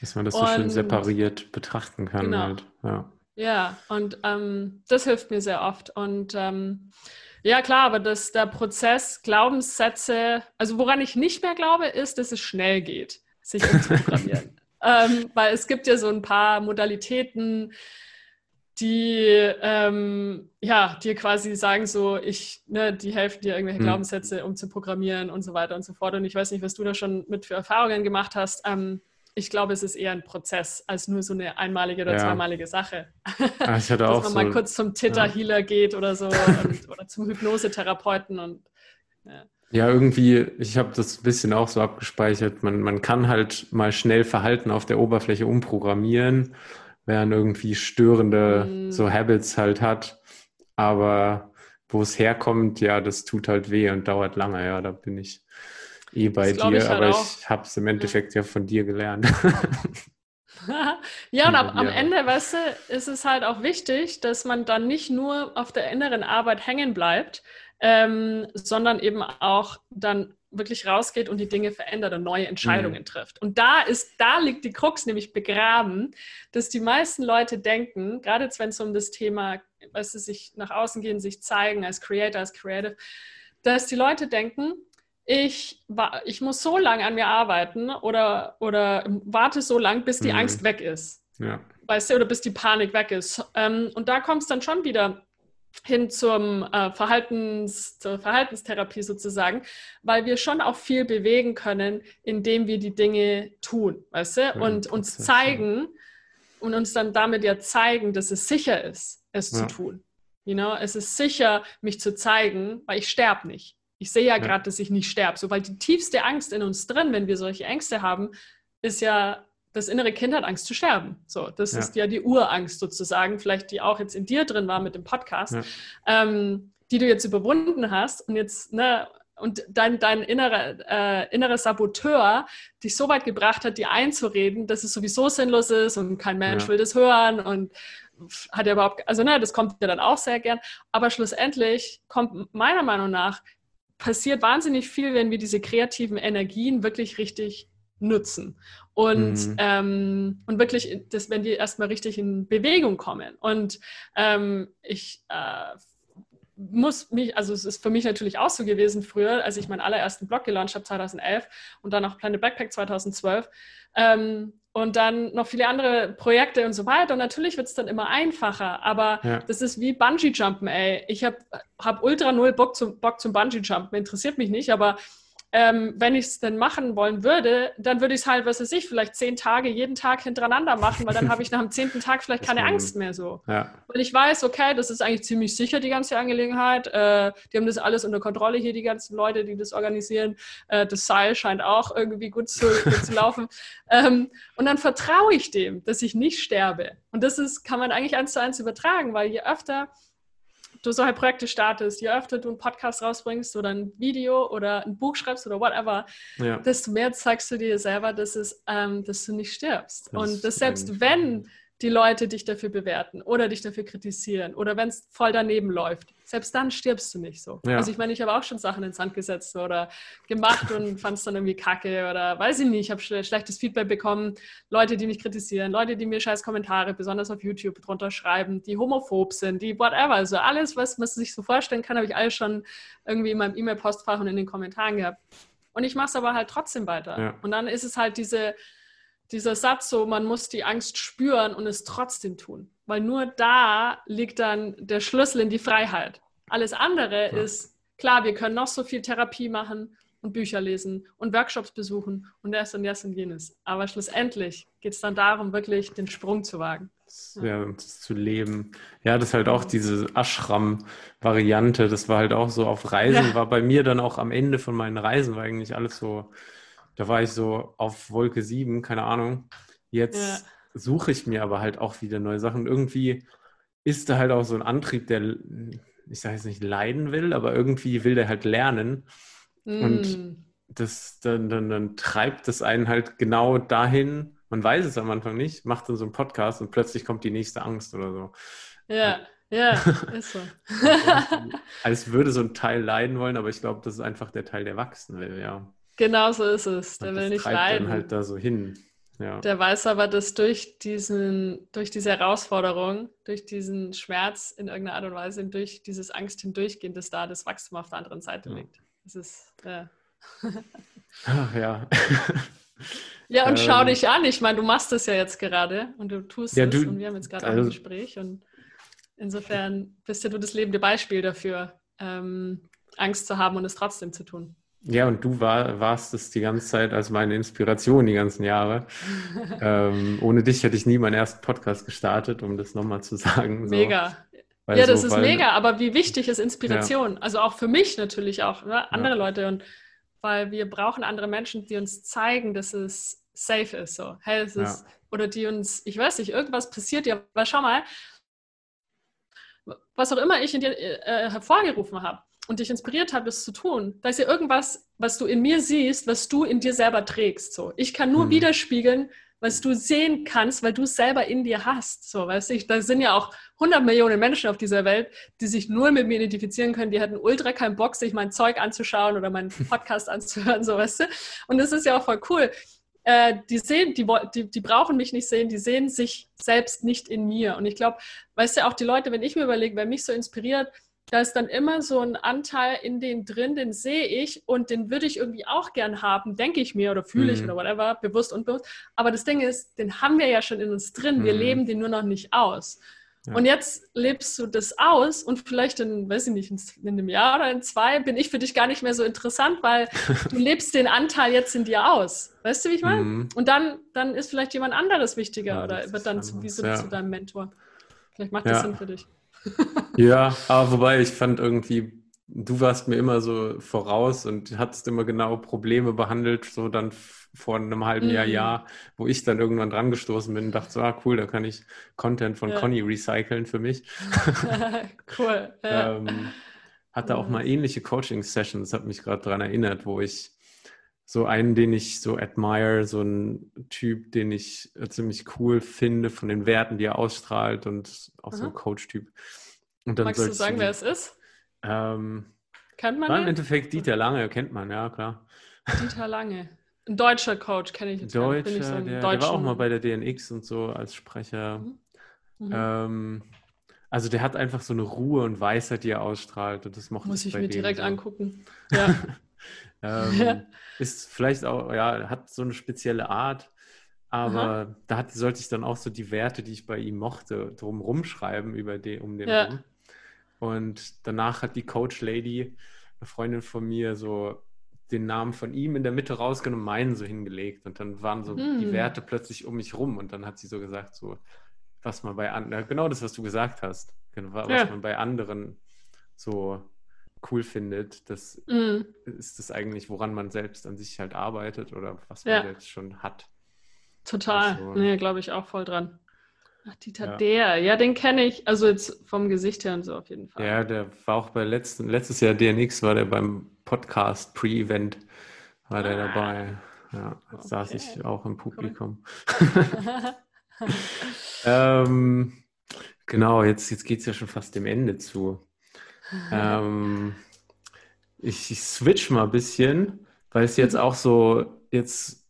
[0.00, 2.24] Dass man das so schön separiert betrachten kann.
[2.26, 2.38] Genau.
[2.38, 2.64] Halt.
[2.82, 3.12] Ja.
[3.36, 5.90] ja, und ähm, das hilft mir sehr oft.
[5.90, 6.90] Und ähm,
[7.44, 12.32] ja, klar, aber dass der Prozess, Glaubenssätze, also woran ich nicht mehr glaube, ist, dass
[12.32, 14.60] es schnell geht, sich umzuprogrammieren.
[14.84, 17.72] Ähm, weil es gibt ja so ein paar Modalitäten,
[18.80, 19.24] die
[19.62, 23.84] ähm, ja, dir quasi sagen so, ich, ne, die helfen dir irgendwelche mhm.
[23.84, 26.14] Glaubenssätze um zu programmieren und so weiter und so fort.
[26.14, 28.62] Und ich weiß nicht, was du da schon mit für Erfahrungen gemacht hast.
[28.66, 29.00] Ähm,
[29.36, 32.18] ich glaube, es ist eher ein Prozess als nur so eine einmalige oder ja.
[32.18, 33.08] zweimalige Sache.
[33.58, 35.64] Ah, ich hatte Dass auch man so, mal kurz zum Theta-Healer ja.
[35.64, 38.64] geht oder so und, oder zum Hypnosetherapeuten und
[39.24, 39.44] ja.
[39.70, 42.62] Ja, irgendwie, ich habe das ein bisschen auch so abgespeichert.
[42.62, 46.54] Man, man kann halt mal schnell Verhalten auf der Oberfläche umprogrammieren
[47.06, 48.92] wenn irgendwie störende mhm.
[48.92, 50.20] so Habits halt hat.
[50.76, 51.52] Aber
[51.88, 54.64] wo es herkommt, ja, das tut halt weh und dauert lange.
[54.64, 55.42] Ja, da bin ich
[56.12, 57.24] eh bei dir, ich halt aber auch.
[57.38, 58.40] ich habe es im Endeffekt ja.
[58.40, 59.26] ja von dir gelernt.
[61.30, 64.88] ja, und ab, am Ende, weißt du, ist es halt auch wichtig, dass man dann
[64.88, 67.42] nicht nur auf der inneren Arbeit hängen bleibt,
[67.80, 73.04] ähm, sondern eben auch dann wirklich rausgeht und die Dinge verändert und neue Entscheidungen mhm.
[73.04, 73.42] trifft.
[73.42, 76.12] Und da ist, da liegt die Krux nämlich begraben,
[76.52, 79.60] dass die meisten Leute denken, gerade wenn es um das Thema,
[79.92, 82.96] was sie sich nach außen gehen, sich zeigen als Creator, als Creative,
[83.62, 84.74] dass die Leute denken,
[85.26, 85.82] ich,
[86.26, 90.38] ich muss so lange an mir arbeiten oder, oder warte so lange, bis die mhm.
[90.38, 91.22] Angst weg ist.
[91.38, 91.60] Ja.
[91.86, 93.44] Weißt du, oder bis die Panik weg ist.
[93.54, 95.26] Ähm, und da kommt es dann schon wieder
[95.84, 99.62] hin zum äh, Verhaltens, zur Verhaltenstherapie sozusagen,
[100.02, 104.86] weil wir schon auch viel bewegen können, indem wir die Dinge tun, weißt du, und
[104.86, 105.88] uns zeigen
[106.60, 109.58] und uns dann damit ja zeigen, dass es sicher ist, es ja.
[109.58, 110.04] zu tun.
[110.44, 113.76] You know, es ist sicher, mich zu zeigen, weil ich sterbe nicht.
[113.98, 114.42] Ich sehe ja, ja.
[114.42, 115.38] gerade, dass ich nicht sterbe.
[115.38, 118.30] So, weil die tiefste Angst in uns drin, wenn wir solche Ängste haben,
[118.82, 121.16] ist ja das innere Kind hat Angst zu sterben.
[121.26, 121.80] So, das ja.
[121.80, 125.04] ist ja die Urangst sozusagen, vielleicht die auch jetzt in dir drin war mit dem
[125.04, 125.54] Podcast.
[125.54, 125.62] Ja.
[126.06, 131.58] Ähm, die du jetzt überwunden hast und jetzt, ne, und dein, dein innerer, äh, innerer
[131.58, 132.46] Saboteur
[132.84, 136.64] dich so weit gebracht hat, dir einzureden, dass es sowieso sinnlos ist und kein Mensch
[136.64, 136.68] ja.
[136.68, 137.72] will das hören und
[138.52, 140.60] hat er überhaupt, also ne, das kommt ja dann auch sehr gern,
[140.92, 143.42] aber schlussendlich kommt meiner Meinung nach,
[143.98, 147.68] passiert wahnsinnig viel, wenn wir diese kreativen Energien wirklich richtig
[148.08, 148.56] nutzen
[148.94, 149.56] und, mhm.
[149.58, 153.34] ähm, und wirklich, das, wenn die erstmal richtig in Bewegung kommen.
[153.40, 153.80] Und
[154.14, 155.76] ähm, ich äh,
[156.56, 159.80] muss mich, also es ist für mich natürlich auch so gewesen früher, als ich meinen
[159.80, 161.48] allerersten Blog gelauncht habe 2011
[161.82, 163.48] und dann auch Planet Backpack 2012
[163.96, 167.88] ähm, und dann noch viele andere Projekte und so weiter und natürlich wird es dann
[167.88, 169.40] immer einfacher, aber ja.
[169.40, 171.04] das ist wie Bungee-Jumpen, ey.
[171.08, 171.38] Ich habe
[171.80, 174.96] hab ultra null Bock zum, Bock zum Bungee-Jumpen, interessiert mich nicht, aber
[175.56, 178.72] ähm, wenn ich es denn machen wollen würde, dann würde ich es halt, was weiß
[178.72, 182.00] ich, vielleicht zehn Tage jeden Tag hintereinander machen, weil dann habe ich nach dem zehnten
[182.00, 183.40] Tag vielleicht keine Angst mehr so.
[183.46, 183.72] Ja.
[183.86, 186.88] Weil ich weiß, okay, das ist eigentlich ziemlich sicher, die ganze Angelegenheit.
[186.88, 190.34] Äh, die haben das alles unter Kontrolle hier, die ganzen Leute, die das organisieren.
[190.66, 193.46] Äh, das Seil scheint auch irgendwie gut zu, gut zu laufen.
[193.90, 196.92] Ähm, und dann vertraue ich dem, dass ich nicht sterbe.
[197.12, 199.88] Und das ist, kann man eigentlich eins zu eins übertragen, weil je öfter
[200.84, 204.96] du solche Projekte startest, je öfter du einen Podcast rausbringst oder ein Video oder ein
[204.98, 206.06] Buch schreibst oder whatever,
[206.36, 206.58] ja.
[206.58, 210.10] desto mehr zeigst du dir selber, dass, es, ähm, dass du nicht stirbst.
[210.12, 211.48] Das und dass selbst wenn
[211.82, 216.14] die Leute dich dafür bewerten oder dich dafür kritisieren oder wenn es voll daneben läuft.
[216.24, 217.60] Selbst dann stirbst du nicht so.
[217.66, 217.76] Ja.
[217.76, 219.88] Also ich meine, ich habe auch schon Sachen ins Sand gesetzt oder
[220.28, 223.88] gemacht und fand es dann irgendwie kacke oder weiß ich nicht, ich habe schlechtes Feedback
[223.88, 224.34] bekommen,
[224.70, 228.76] Leute, die mich kritisieren, Leute, die mir scheiß Kommentare, besonders auf YouTube, drunter schreiben, die
[228.76, 230.14] homophob sind, die whatever.
[230.14, 232.64] Also alles, was man sich so vorstellen kann, habe ich alles schon
[233.04, 235.20] irgendwie in meinem E-Mail-Postfach und in den Kommentaren gehabt.
[235.72, 237.18] Und ich mache es aber halt trotzdem weiter.
[237.18, 237.34] Ja.
[237.42, 238.54] Und dann ist es halt diese
[239.32, 242.70] dieser Satz so, man muss die Angst spüren und es trotzdem tun.
[242.86, 246.20] Weil nur da liegt dann der Schlüssel in die Freiheit.
[246.48, 247.42] Alles andere ja.
[247.42, 252.26] ist, klar, wir können noch so viel Therapie machen und Bücher lesen und Workshops besuchen
[252.42, 253.56] und das und das und jenes.
[253.64, 256.90] Aber schlussendlich geht es dann darum, wirklich den Sprung zu wagen.
[257.36, 258.72] Ja, ja zu leben.
[259.02, 261.88] Ja, das ist halt auch diese Ashram-Variante.
[261.88, 263.34] Das war halt auch so auf Reisen, ja.
[263.34, 266.30] war bei mir dann auch am Ende von meinen Reisen, war eigentlich alles so
[266.96, 269.48] da war ich so auf Wolke 7, keine Ahnung.
[269.90, 270.48] Jetzt ja.
[270.74, 272.66] suche ich mir aber halt auch wieder neue Sachen.
[272.66, 273.26] Irgendwie
[273.84, 275.36] ist da halt auch so ein Antrieb, der,
[276.08, 279.06] ich sage jetzt nicht leiden will, aber irgendwie will der halt lernen.
[279.64, 279.82] Mm.
[279.82, 280.36] Und
[280.68, 285.36] das, dann, dann, dann treibt das einen halt genau dahin, man weiß es am Anfang
[285.36, 288.32] nicht, macht dann so einen Podcast und plötzlich kommt die nächste Angst oder so.
[288.88, 289.20] Ja,
[289.50, 289.72] ja,
[290.12, 290.40] ist so.
[291.82, 294.64] Als würde so ein Teil leiden wollen, aber ich glaube, das ist einfach der Teil,
[294.64, 295.72] der wachsen will, ja.
[295.96, 296.98] Genau so ist es.
[296.98, 297.88] Der und will nicht leiden.
[297.88, 298.78] Halt da so hin.
[299.18, 299.40] Ja.
[299.40, 305.04] Der weiß aber, dass durch, diesen, durch diese Herausforderung, durch diesen Schmerz in irgendeiner Art
[305.04, 308.56] und Weise, durch dieses Angst hindurchgehen, dass da das Wachstum auf der anderen Seite ja.
[308.56, 308.82] liegt.
[309.04, 309.88] Das ist, ja.
[311.26, 311.86] Ach ja.
[313.28, 314.24] ja, und ähm, schau dich an.
[314.24, 316.98] Ich meine, du machst es ja jetzt gerade und du tust ja, es du, und
[316.98, 318.42] wir haben jetzt gerade also, ein Gespräch und
[319.16, 324.12] insofern bist ja du das lebende Beispiel dafür, ähm, Angst zu haben und es trotzdem
[324.12, 324.56] zu tun.
[324.86, 328.86] Ja, und du war, warst es die ganze Zeit als meine Inspiration die ganzen Jahre.
[329.60, 333.66] ähm, ohne dich hätte ich nie meinen ersten Podcast gestartet, um das nochmal zu sagen.
[333.68, 333.74] So.
[333.74, 334.16] Mega.
[334.66, 337.14] Weil ja, das so, ist weil, mega, aber wie wichtig ist Inspiration?
[337.14, 337.20] Ja.
[337.20, 338.90] Also auch für mich natürlich auch, ne?
[338.92, 339.18] andere ja.
[339.18, 339.48] Leute.
[339.48, 339.64] Und
[340.20, 343.94] weil wir brauchen andere Menschen, die uns zeigen, dass es safe ist.
[343.94, 344.92] So, hey, es ist, ja.
[345.10, 347.84] oder die uns, ich weiß nicht, irgendwas passiert ja, aber schau mal,
[349.96, 353.52] was auch immer ich in dir äh, hervorgerufen habe und dich inspiriert hat, das zu
[353.52, 357.04] tun, da ist ja irgendwas, was du in mir siehst, was du in dir selber
[357.04, 357.54] trägst.
[357.54, 357.72] So.
[357.76, 358.30] Ich kann nur mhm.
[358.30, 362.10] widerspiegeln, was du sehen kannst, weil du es selber in dir hast.
[362.10, 363.30] So, weißt du, da sind ja auch
[363.60, 365.08] 100 Millionen Menschen auf dieser Welt,
[365.40, 366.90] die sich nur mit mir identifizieren können.
[366.90, 371.00] Die hatten ultra keinen Bock, sich mein Zeug anzuschauen oder meinen Podcast anzuhören, so, weißt
[371.00, 371.04] du.
[371.48, 372.50] Und das ist ja auch voll cool.
[373.04, 377.08] Äh, die sehen, die, die, die brauchen mich nicht sehen, die sehen sich selbst nicht
[377.08, 377.58] in mir.
[377.58, 377.98] Und ich glaube,
[378.36, 380.72] weißt du, auch die Leute, wenn ich mir überlege, wer mich so inspiriert,
[381.10, 384.90] da ist dann immer so ein Anteil in denen drin, den sehe ich und den
[384.90, 387.50] würde ich irgendwie auch gern haben, denke ich mir oder fühle ich mhm.
[387.50, 388.66] oder whatever, bewusst und bewusst.
[388.96, 391.38] Aber das Ding ist, den haben wir ja schon in uns drin, wir mhm.
[391.38, 392.78] leben den nur noch nicht aus.
[393.26, 393.34] Ja.
[393.34, 397.36] Und jetzt lebst du das aus und vielleicht in, weiß ich nicht, in einem Jahr
[397.36, 399.88] oder in zwei bin ich für dich gar nicht mehr so interessant, weil
[400.30, 402.34] du lebst den Anteil jetzt in dir aus.
[402.42, 403.02] Weißt du, wie ich meine?
[403.02, 403.28] Mhm.
[403.34, 406.64] Und dann, dann ist vielleicht jemand anderes wichtiger ja, oder wird dann zu, wie so
[406.64, 406.76] ja.
[406.76, 407.52] zu deinem Mentor.
[408.14, 409.06] Vielleicht macht das Sinn für dich
[409.96, 415.04] ja, aber wobei ich fand irgendwie, du warst mir immer so voraus und hattest immer
[415.04, 416.92] genau Probleme behandelt, so dann
[417.34, 418.32] vor einem halben Jahr, mhm.
[418.32, 418.66] Jahr,
[418.96, 421.62] wo ich dann irgendwann dran gestoßen bin und dachte so, ah cool, da kann ich
[421.96, 422.60] Content von ja.
[422.60, 423.84] Conny recyceln für mich.
[425.18, 425.52] cool.
[425.62, 425.96] Ja.
[425.96, 426.32] ähm,
[426.92, 430.33] hatte auch mal ähnliche Coaching-Sessions, hat mich gerade daran erinnert, wo ich
[431.04, 436.10] so einen, den ich so admire, so ein Typ, den ich äh, ziemlich cool finde
[436.10, 438.36] von den Werten, die er ausstrahlt und auch Aha.
[438.36, 439.12] so ein Coach-Typ.
[439.84, 441.18] Magst du sagen, wer es ist?
[441.62, 442.26] Ähm,
[442.78, 445.26] kennt man War im Endeffekt Dieter Lange, kennt man, ja, klar.
[445.80, 446.48] Dieter Lange.
[446.86, 448.14] Ein deutscher Coach kenne ich jetzt.
[448.14, 451.58] Deutscher, ich so der, der, war auch mal bei der DNX und so als Sprecher.
[451.58, 451.78] Mhm.
[452.38, 452.52] Mhm.
[452.52, 453.22] Ähm,
[453.90, 456.66] also der hat einfach so eine Ruhe und Weisheit, die er ausstrahlt.
[456.66, 457.84] Und das mochte Muss ich, ich mir direkt so.
[457.84, 458.44] angucken.
[458.72, 460.06] Ja.
[460.08, 460.42] ähm, ja.
[460.78, 463.50] Ist vielleicht auch, ja, hat so eine spezielle Art.
[464.10, 464.76] Aber Aha.
[464.86, 468.04] da hat, sollte ich dann auch so die Werte, die ich bei ihm mochte, drum
[468.04, 469.44] schreiben über den, um den ja.
[469.46, 469.58] rum.
[470.38, 472.56] Und danach hat die Coach Lady,
[473.00, 474.42] eine Freundin von mir, so
[474.92, 477.66] den Namen von ihm in der Mitte rausgenommen, meinen so hingelegt.
[477.66, 478.58] Und dann waren so hm.
[478.60, 479.98] die Werte plötzlich um mich rum.
[479.98, 481.18] Und dann hat sie so gesagt, so,
[481.82, 484.64] was man bei anderen, genau das, was du gesagt hast, genau, was ja.
[484.66, 485.56] man bei anderen
[486.14, 486.62] so
[487.30, 488.82] cool findet, das mm.
[489.04, 492.42] ist das eigentlich, woran man selbst an sich halt arbeitet oder was man ja.
[492.42, 493.26] selbst schon hat.
[494.04, 494.52] Total.
[494.52, 495.98] Also, nee, glaube ich auch voll dran.
[496.66, 497.16] Ach, Dieter ja.
[497.16, 500.44] Der, ja, den kenne ich, also jetzt vom Gesicht her und so auf jeden Fall.
[500.44, 504.98] Ja, der war auch bei letzten, letztes Jahr DNX war der beim Podcast Pre-Event,
[505.68, 506.06] war der ah.
[506.06, 506.58] dabei.
[506.92, 507.48] Ja, okay.
[507.48, 509.04] saß ich auch im Publikum.
[509.40, 509.66] Cool.
[511.44, 512.32] ähm,
[513.06, 515.43] genau, jetzt, jetzt geht es ja schon fast dem Ende zu.
[516.30, 517.14] Ähm,
[518.18, 522.26] ich, ich switch mal ein bisschen, weil es jetzt auch so jetzt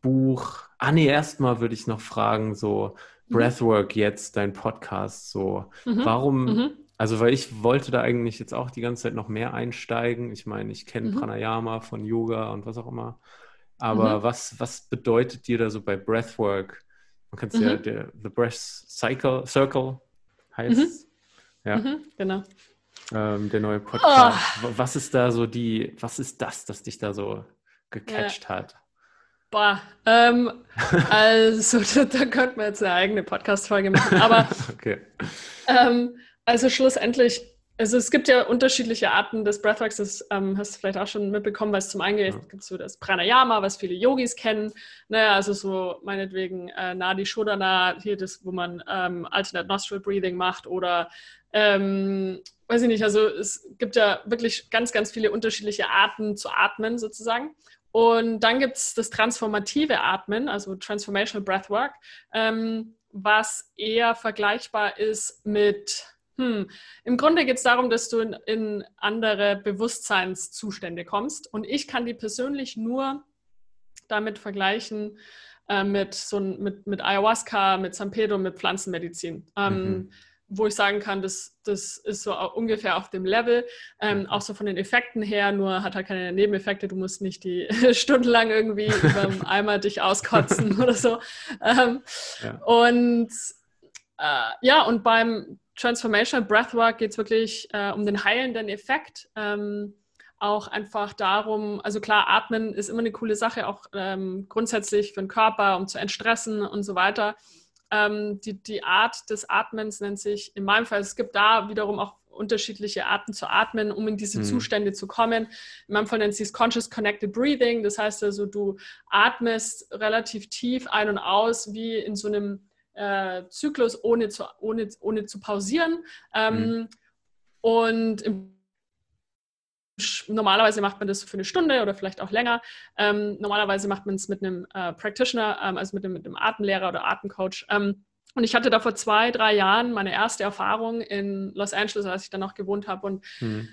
[0.00, 0.62] Buch.
[0.78, 2.96] Ah nee, erstmal würde ich noch fragen, so
[3.28, 3.34] mhm.
[3.34, 5.70] Breathwork jetzt, dein Podcast, so.
[5.84, 6.04] Mhm.
[6.04, 6.70] Warum, mhm.
[6.98, 10.32] also weil ich wollte da eigentlich jetzt auch die ganze Zeit noch mehr einsteigen.
[10.32, 11.16] Ich meine, ich kenne mhm.
[11.16, 13.18] Pranayama von Yoga und was auch immer.
[13.78, 14.22] Aber mhm.
[14.22, 16.84] was, was bedeutet dir da so bei Breathwork?
[17.30, 20.00] Man kann es ja der The Breath Cycle Circle
[20.56, 21.08] heißt.
[21.64, 21.82] Ja.
[22.16, 22.42] genau.
[23.14, 24.38] Ähm, der neue Podcast.
[24.64, 24.68] Oh.
[24.76, 27.44] Was ist da so die, was ist das, das dich da so
[27.90, 28.48] gecatcht ja.
[28.48, 28.76] hat?
[29.52, 30.64] Boah, ähm,
[31.10, 34.20] also da, da könnten wir jetzt eine eigene Podcast-Folge machen.
[34.20, 34.98] Aber okay.
[35.68, 37.40] ähm, also schlussendlich,
[37.78, 41.30] also es gibt ja unterschiedliche Arten des Breathworks, das ähm, hast du vielleicht auch schon
[41.30, 42.30] mitbekommen, weil es zum einen ja.
[42.30, 44.72] gibt so das Pranayama, was viele Yogis kennen,
[45.08, 50.36] ne, also so meinetwegen äh, Nadi Shodhana, hier das, wo man ähm, Alternate Nostril Breathing
[50.36, 51.10] macht oder
[51.54, 56.50] ähm, weiß ich nicht, also es gibt ja wirklich ganz, ganz viele unterschiedliche Arten zu
[56.50, 57.54] atmen sozusagen.
[57.92, 61.92] Und dann gibt es das transformative Atmen, also Transformational Breathwork,
[62.32, 66.04] ähm, was eher vergleichbar ist mit,
[66.38, 66.68] hm,
[67.04, 71.52] im Grunde geht es darum, dass du in, in andere Bewusstseinszustände kommst.
[71.52, 73.22] Und ich kann die persönlich nur
[74.08, 75.18] damit vergleichen,
[75.68, 79.46] äh, mit, so, mit, mit Ayahuasca, mit San Pedro, mit Pflanzenmedizin.
[79.56, 80.10] Ähm, mhm
[80.56, 83.66] wo ich sagen kann, das, das ist so ungefähr auf dem Level.
[84.00, 86.88] Ähm, auch so von den Effekten her, nur hat halt keine Nebeneffekte.
[86.88, 91.18] Du musst nicht die stundenlang irgendwie über Eimer dich auskotzen oder so.
[91.62, 92.02] Ähm,
[92.42, 92.60] ja.
[92.64, 93.30] Und
[94.18, 99.28] äh, ja, und beim Transformational Breathwork geht es wirklich äh, um den heilenden Effekt.
[99.34, 99.94] Ähm,
[100.38, 105.22] auch einfach darum, also klar, atmen ist immer eine coole Sache, auch ähm, grundsätzlich für
[105.22, 107.34] den Körper, um zu entstressen und so weiter.
[107.94, 112.00] Ähm, die, die Art des Atmens nennt sich in meinem Fall, es gibt da wiederum
[112.00, 114.44] auch unterschiedliche Arten zu atmen, um in diese mhm.
[114.44, 115.44] Zustände zu kommen.
[115.86, 117.84] In meinem Fall nennt sich es Conscious Connected Breathing.
[117.84, 118.76] Das heißt also, du
[119.08, 124.88] atmest relativ tief ein und aus, wie in so einem äh, Zyklus, ohne zu, ohne,
[124.98, 126.04] ohne zu pausieren.
[126.34, 126.88] Ähm, mhm.
[127.60, 128.53] Und im
[130.26, 132.62] Normalerweise macht man das für eine Stunde oder vielleicht auch länger.
[132.96, 136.36] Ähm, normalerweise macht man es mit einem äh, Practitioner, ähm, also mit einem, mit einem,
[136.36, 137.66] Atemlehrer oder Atemcoach.
[137.70, 142.06] Ähm, und ich hatte da vor zwei, drei Jahren meine erste Erfahrung in Los Angeles,
[142.06, 143.06] als ich dann noch gewohnt habe.
[143.06, 143.68] Und, mhm.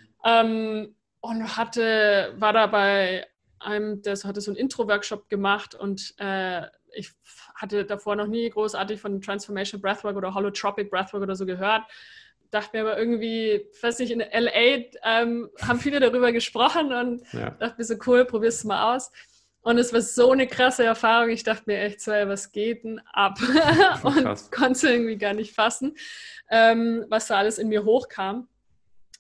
[1.19, 3.25] und hatte, war da bei
[3.59, 7.11] einem, der hatte so einen Intro-Workshop gemacht und äh, ich
[7.55, 11.83] hatte davor noch nie großartig von Transformation Breathwork oder Holotropic Breathwork oder so gehört
[12.51, 17.51] dachte mir aber irgendwie, weiß nicht, in LA ähm, haben viele darüber gesprochen und ja.
[17.51, 19.11] dachte mir so, cool, probier's es mal aus.
[19.63, 21.29] Und es war so eine krasse Erfahrung.
[21.29, 23.37] Ich dachte mir echt so, was geht denn ab?
[24.03, 25.95] und konnte es irgendwie gar nicht fassen,
[26.49, 28.47] ähm, was da alles in mir hochkam.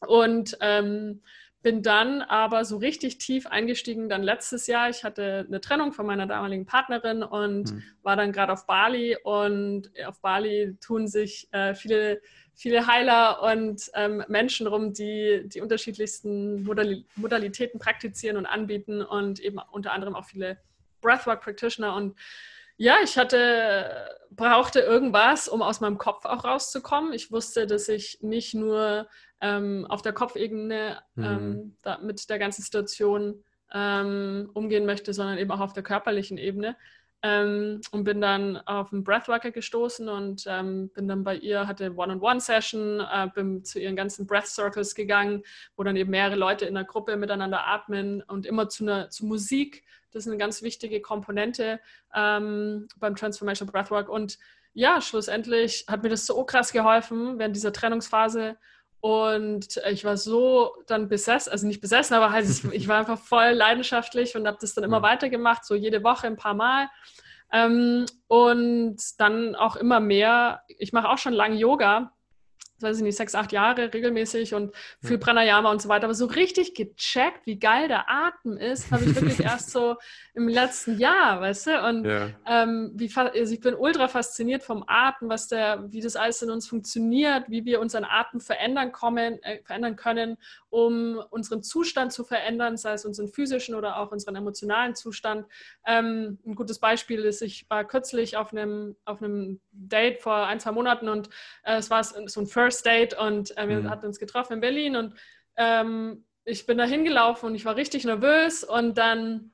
[0.07, 1.21] Und ähm,
[1.61, 4.89] bin dann aber so richtig tief eingestiegen dann letztes Jahr.
[4.89, 7.83] Ich hatte eine Trennung von meiner damaligen Partnerin und hm.
[8.01, 9.15] war dann gerade auf Bali.
[9.23, 12.19] Und auf Bali tun sich äh, viele
[12.61, 19.39] viele Heiler und ähm, Menschen rum, die die unterschiedlichsten Modal Modalitäten praktizieren und anbieten und
[19.39, 20.59] eben unter anderem auch viele
[21.01, 22.15] Breathwork Practitioner und
[22.77, 27.13] ja, ich hatte, brauchte irgendwas, um aus meinem Kopf auch rauszukommen.
[27.13, 29.07] Ich wusste, dass ich nicht nur
[29.39, 31.75] ähm, auf der Kopfebene mhm.
[31.85, 36.75] ähm, mit der ganzen Situation ähm, umgehen möchte, sondern eben auch auf der körperlichen Ebene.
[37.23, 41.93] Ähm, und bin dann auf einen Breathworker gestoßen und ähm, bin dann bei ihr, hatte
[41.95, 45.43] One-on-One-Session, äh, bin zu ihren ganzen Breath Circles gegangen,
[45.75, 49.27] wo dann eben mehrere Leute in der Gruppe miteinander atmen und immer zu, einer, zu
[49.27, 49.83] Musik.
[50.11, 51.79] Das ist eine ganz wichtige Komponente
[52.15, 54.09] ähm, beim Transformation Breathwork.
[54.09, 54.39] Und
[54.73, 58.57] ja, schlussendlich hat mir das so krass geholfen während dieser Trennungsphase.
[59.01, 63.49] Und ich war so dann besessen, also nicht besessen, aber halt, ich war einfach voll
[63.49, 65.03] leidenschaftlich und habe das dann immer ja.
[65.03, 66.87] weitergemacht, so jede Woche ein paar Mal.
[67.51, 70.61] Ähm, und dann auch immer mehr.
[70.67, 72.13] Ich mache auch schon lange Yoga
[72.81, 76.05] weiß ich nicht, sechs, acht Jahre regelmäßig und viel Pranayama und so weiter.
[76.05, 79.97] Aber so richtig gecheckt, wie geil der Atem ist, habe ich wirklich erst so
[80.33, 81.87] im letzten Jahr, weißt du?
[81.87, 82.29] Und ja.
[82.47, 86.49] ähm, wie, also ich bin ultra fasziniert vom Atem, was der, wie das alles in
[86.49, 90.37] uns funktioniert, wie wir unseren Atem verändern, kommen, äh, verändern können,
[90.69, 95.45] um unseren Zustand zu verändern, sei es unseren physischen oder auch unseren emotionalen Zustand.
[95.85, 100.59] Ähm, ein gutes Beispiel ist, ich war kürzlich auf einem, auf einem Date vor ein,
[100.59, 101.29] zwei Monaten und
[101.63, 103.89] äh, es war so ein First First Date und äh, wir mhm.
[103.89, 105.13] hatten uns getroffen in Berlin und
[105.57, 109.51] ähm, ich bin da hingelaufen und ich war richtig nervös und dann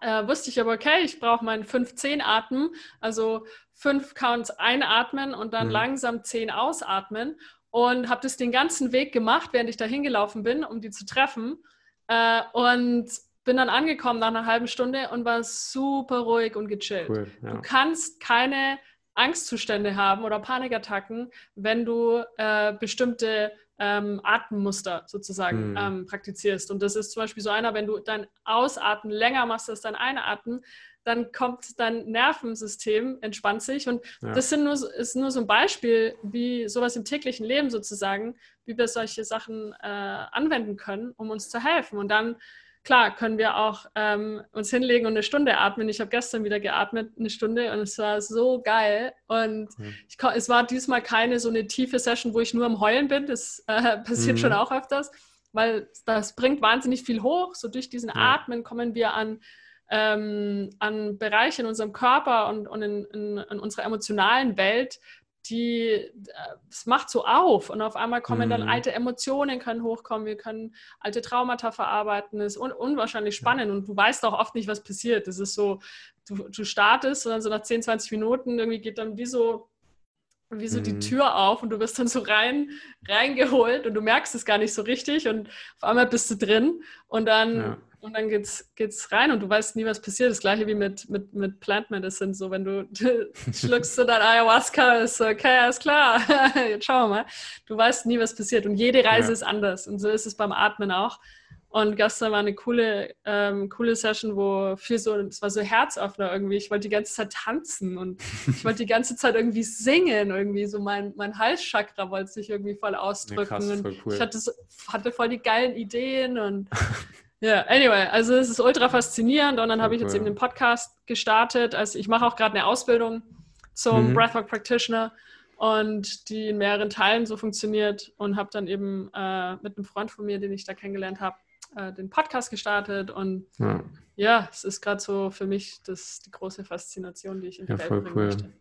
[0.00, 2.70] äh, wusste ich aber, okay, ich brauche meinen 5-10 Atmen,
[3.00, 5.72] also fünf Counts einatmen und dann mhm.
[5.72, 7.38] langsam 10 ausatmen
[7.70, 11.04] und habe das den ganzen Weg gemacht, während ich da hingelaufen bin, um die zu
[11.04, 11.62] treffen
[12.08, 13.10] äh, und
[13.44, 17.10] bin dann angekommen nach einer halben Stunde und war super ruhig und gechillt.
[17.10, 17.50] Cool, ja.
[17.50, 18.78] Du kannst keine
[19.20, 25.76] Angstzustände haben oder Panikattacken, wenn du äh, bestimmte ähm, Atemmuster sozusagen mhm.
[25.76, 26.70] ähm, praktizierst.
[26.70, 29.94] Und das ist zum Beispiel so einer, wenn du dein Ausatmen länger machst als dein
[29.94, 30.62] Einatmen,
[31.04, 33.88] dann kommt dein Nervensystem, entspannt sich.
[33.88, 34.32] Und ja.
[34.32, 38.76] das sind nur, ist nur so ein Beispiel, wie sowas im täglichen Leben sozusagen, wie
[38.76, 41.98] wir solche Sachen äh, anwenden können, um uns zu helfen.
[41.98, 42.36] Und dann
[42.82, 45.88] klar können wir auch ähm, uns hinlegen und eine Stunde atmen.
[45.88, 49.12] Ich habe gestern wieder geatmet, eine Stunde, und es war so geil.
[49.26, 49.94] Und mhm.
[50.08, 53.26] ich, es war diesmal keine so eine tiefe Session, wo ich nur am Heulen bin.
[53.26, 54.40] Das äh, passiert mhm.
[54.40, 55.10] schon auch öfters,
[55.52, 57.54] weil das bringt wahnsinnig viel hoch.
[57.54, 58.14] So durch diesen ja.
[58.16, 59.40] Atmen kommen wir an,
[59.90, 65.00] ähm, an Bereiche in unserem Körper und, und in, in, in unserer emotionalen Welt,
[65.46, 66.10] die, äh,
[66.68, 68.50] es macht so auf und auf einmal kommen mhm.
[68.50, 73.72] dann alte Emotionen können hochkommen, wir können alte Traumata verarbeiten, ist un unwahrscheinlich spannend ja.
[73.72, 75.26] und du weißt auch oft nicht, was passiert.
[75.26, 75.80] Das ist so,
[76.28, 79.70] du, du startest und dann so nach 10, 20 Minuten irgendwie geht dann wie so,
[80.50, 80.84] wie so mhm.
[80.84, 82.70] die Tür auf und du wirst dann so rein,
[83.08, 86.82] reingeholt und du merkst es gar nicht so richtig und auf einmal bist du drin
[87.08, 90.30] und dann ja und dann geht's, geht's rein und du weißt nie, was passiert.
[90.30, 92.34] Das gleiche wie mit, mit, mit Plant Medicine.
[92.34, 92.88] So, wenn du
[93.52, 96.20] schluckst du dann Ayahuasca, ist so, okay, alles klar,
[96.68, 97.26] jetzt schauen wir mal.
[97.66, 98.66] Du weißt nie, was passiert.
[98.66, 99.32] Und jede Reise ja.
[99.32, 99.86] ist anders.
[99.86, 101.18] Und so ist es beim Atmen auch.
[101.70, 106.32] Und gestern war eine coole, ähm, coole Session, wo viel so, es war so Herzöffner
[106.32, 106.56] irgendwie.
[106.56, 110.30] Ich wollte die ganze Zeit tanzen und ich wollte die ganze Zeit irgendwie singen.
[110.32, 113.52] Irgendwie so mein, mein Halschakra wollte sich irgendwie voll ausdrücken.
[113.52, 114.14] Ja, krass, voll cool.
[114.14, 114.50] Ich hatte, so,
[114.88, 116.68] hatte voll die geilen Ideen und
[117.40, 120.94] Ja, anyway, also es ist ultra faszinierend und dann habe ich jetzt eben den Podcast
[121.06, 121.74] gestartet.
[121.74, 123.22] Also ich mache auch gerade eine Ausbildung
[123.72, 124.14] zum mhm.
[124.14, 125.12] Breathwork Practitioner
[125.56, 130.10] und die in mehreren Teilen so funktioniert und habe dann eben äh, mit einem Freund
[130.10, 131.36] von mir, den ich da kennengelernt habe,
[131.76, 133.84] äh, den Podcast gestartet und ja,
[134.16, 137.72] ja es ist gerade so für mich das, die große Faszination, die ich in die
[137.72, 138.26] ja, Welt bringen cool.
[138.26, 138.52] möchte.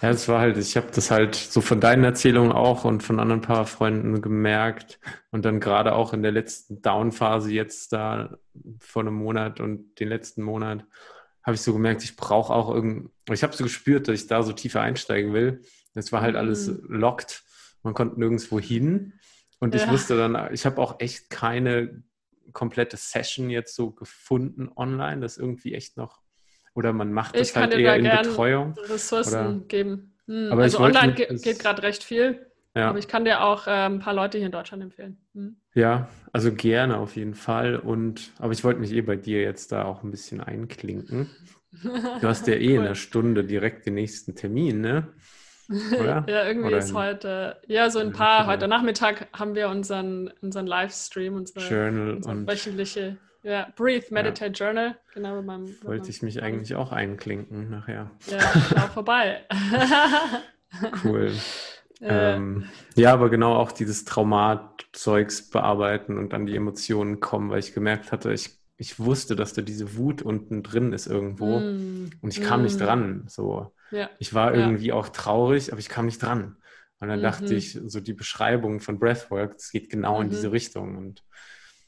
[0.00, 3.18] Ja, es war halt, ich habe das halt so von deinen Erzählungen auch und von
[3.18, 5.00] anderen paar Freunden gemerkt
[5.30, 8.38] und dann gerade auch in der letzten Down-Phase jetzt da
[8.78, 10.84] vor einem Monat und den letzten Monat
[11.42, 14.42] habe ich so gemerkt, ich brauche auch irgend, ich habe so gespürt, dass ich da
[14.42, 15.62] so tiefer einsteigen will.
[15.94, 16.84] Es war halt alles mhm.
[16.88, 17.42] locked,
[17.82, 19.14] man konnte nirgendwo hin
[19.58, 19.90] und ich ja.
[19.90, 22.02] wusste dann, ich habe auch echt keine
[22.52, 26.20] komplette Session jetzt so gefunden online, das irgendwie echt noch
[26.76, 28.74] oder man macht es halt eher in Betreuung.
[28.88, 29.66] Ressourcen oder?
[29.66, 30.14] geben.
[30.26, 30.52] Hm.
[30.52, 32.46] Aber also online mit, geht gerade recht viel.
[32.74, 32.90] Ja.
[32.90, 35.16] Aber ich kann dir auch äh, ein paar Leute hier in Deutschland empfehlen.
[35.34, 35.56] Hm.
[35.74, 37.76] Ja, also gerne auf jeden Fall.
[37.76, 41.30] Und aber ich wollte mich eh bei dir jetzt da auch ein bisschen einklinken.
[41.82, 42.74] Du hast ja eh cool.
[42.76, 45.08] in einer Stunde direkt den nächsten Termin, ne?
[45.68, 46.24] Oder?
[46.28, 50.66] ja, irgendwie Oder ist heute, ja, so ein paar, heute Nachmittag haben wir unseren, unseren
[50.66, 54.66] Livestream, unsere, Journal unsere und wöchentliche ja, Breathe, Meditate, ja.
[54.66, 54.96] Journal.
[55.14, 58.10] Genau, mit meinem, Wollte ich mich eigentlich auch einklinken nachher.
[58.26, 59.44] Ja, schau vorbei.
[61.04, 61.32] cool.
[62.00, 62.64] Äh, ähm,
[62.96, 68.12] ja, aber genau auch dieses Traumatzeugs bearbeiten und dann die Emotionen kommen, weil ich gemerkt
[68.12, 72.42] hatte, ich, ich wusste, dass da diese Wut unten drin ist irgendwo mm, und ich
[72.42, 72.64] kam mm.
[72.64, 73.24] nicht dran.
[73.28, 73.72] So.
[73.92, 74.10] Ja.
[74.18, 74.94] Ich war irgendwie ja.
[74.94, 76.56] auch traurig, aber ich kam nicht dran.
[76.98, 77.24] Und dann mhm.
[77.24, 80.24] dachte ich, so die Beschreibung von Breathwork, das geht genau mhm.
[80.24, 80.96] in diese Richtung.
[80.96, 81.22] Und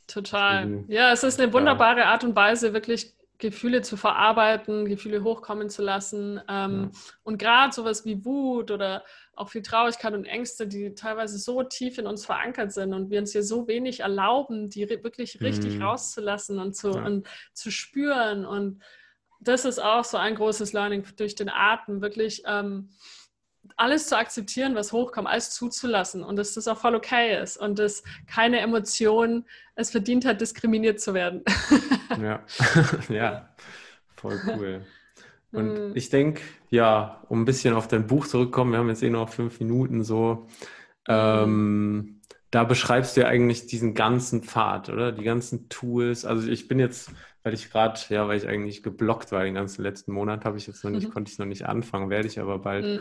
[0.09, 0.67] Total.
[0.67, 5.71] Deswegen, ja, es ist eine wunderbare Art und Weise, wirklich Gefühle zu verarbeiten, Gefühle hochkommen
[5.71, 6.41] zu lassen.
[6.49, 7.01] Ähm, ja.
[7.23, 9.05] Und gerade sowas wie Wut oder
[9.37, 13.21] auch viel Traurigkeit und Ängste, die teilweise so tief in uns verankert sind und wir
[13.21, 15.83] uns hier so wenig erlauben, die wirklich richtig mhm.
[15.83, 17.05] rauszulassen und zu, ja.
[17.05, 18.45] und zu spüren.
[18.45, 18.83] Und
[19.41, 22.91] das ist auch so ein großes Learning durch den Atem, wirklich ähm,
[23.77, 27.79] alles zu akzeptieren, was hochkommt, alles zuzulassen und dass das auch voll okay ist und
[27.79, 29.45] dass keine Emotion
[29.75, 31.43] es verdient hat, diskriminiert zu werden.
[32.23, 32.43] ja.
[33.09, 33.49] ja,
[34.17, 34.87] voll cool.
[35.53, 35.97] Und mm.
[35.97, 39.31] ich denke, ja, um ein bisschen auf dein Buch zurückzukommen, wir haben jetzt eh noch
[39.31, 40.47] fünf Minuten so,
[41.09, 45.13] ähm, da beschreibst du ja eigentlich diesen ganzen Pfad, oder?
[45.13, 46.25] Die ganzen Tools.
[46.25, 47.11] Also ich bin jetzt,
[47.43, 50.67] weil ich gerade, ja, weil ich eigentlich geblockt war den ganzen letzten Monat, habe ich
[50.67, 51.13] jetzt noch nicht, mhm.
[51.13, 52.85] konnte ich noch nicht anfangen, werde ich aber bald.
[52.85, 53.01] Mhm.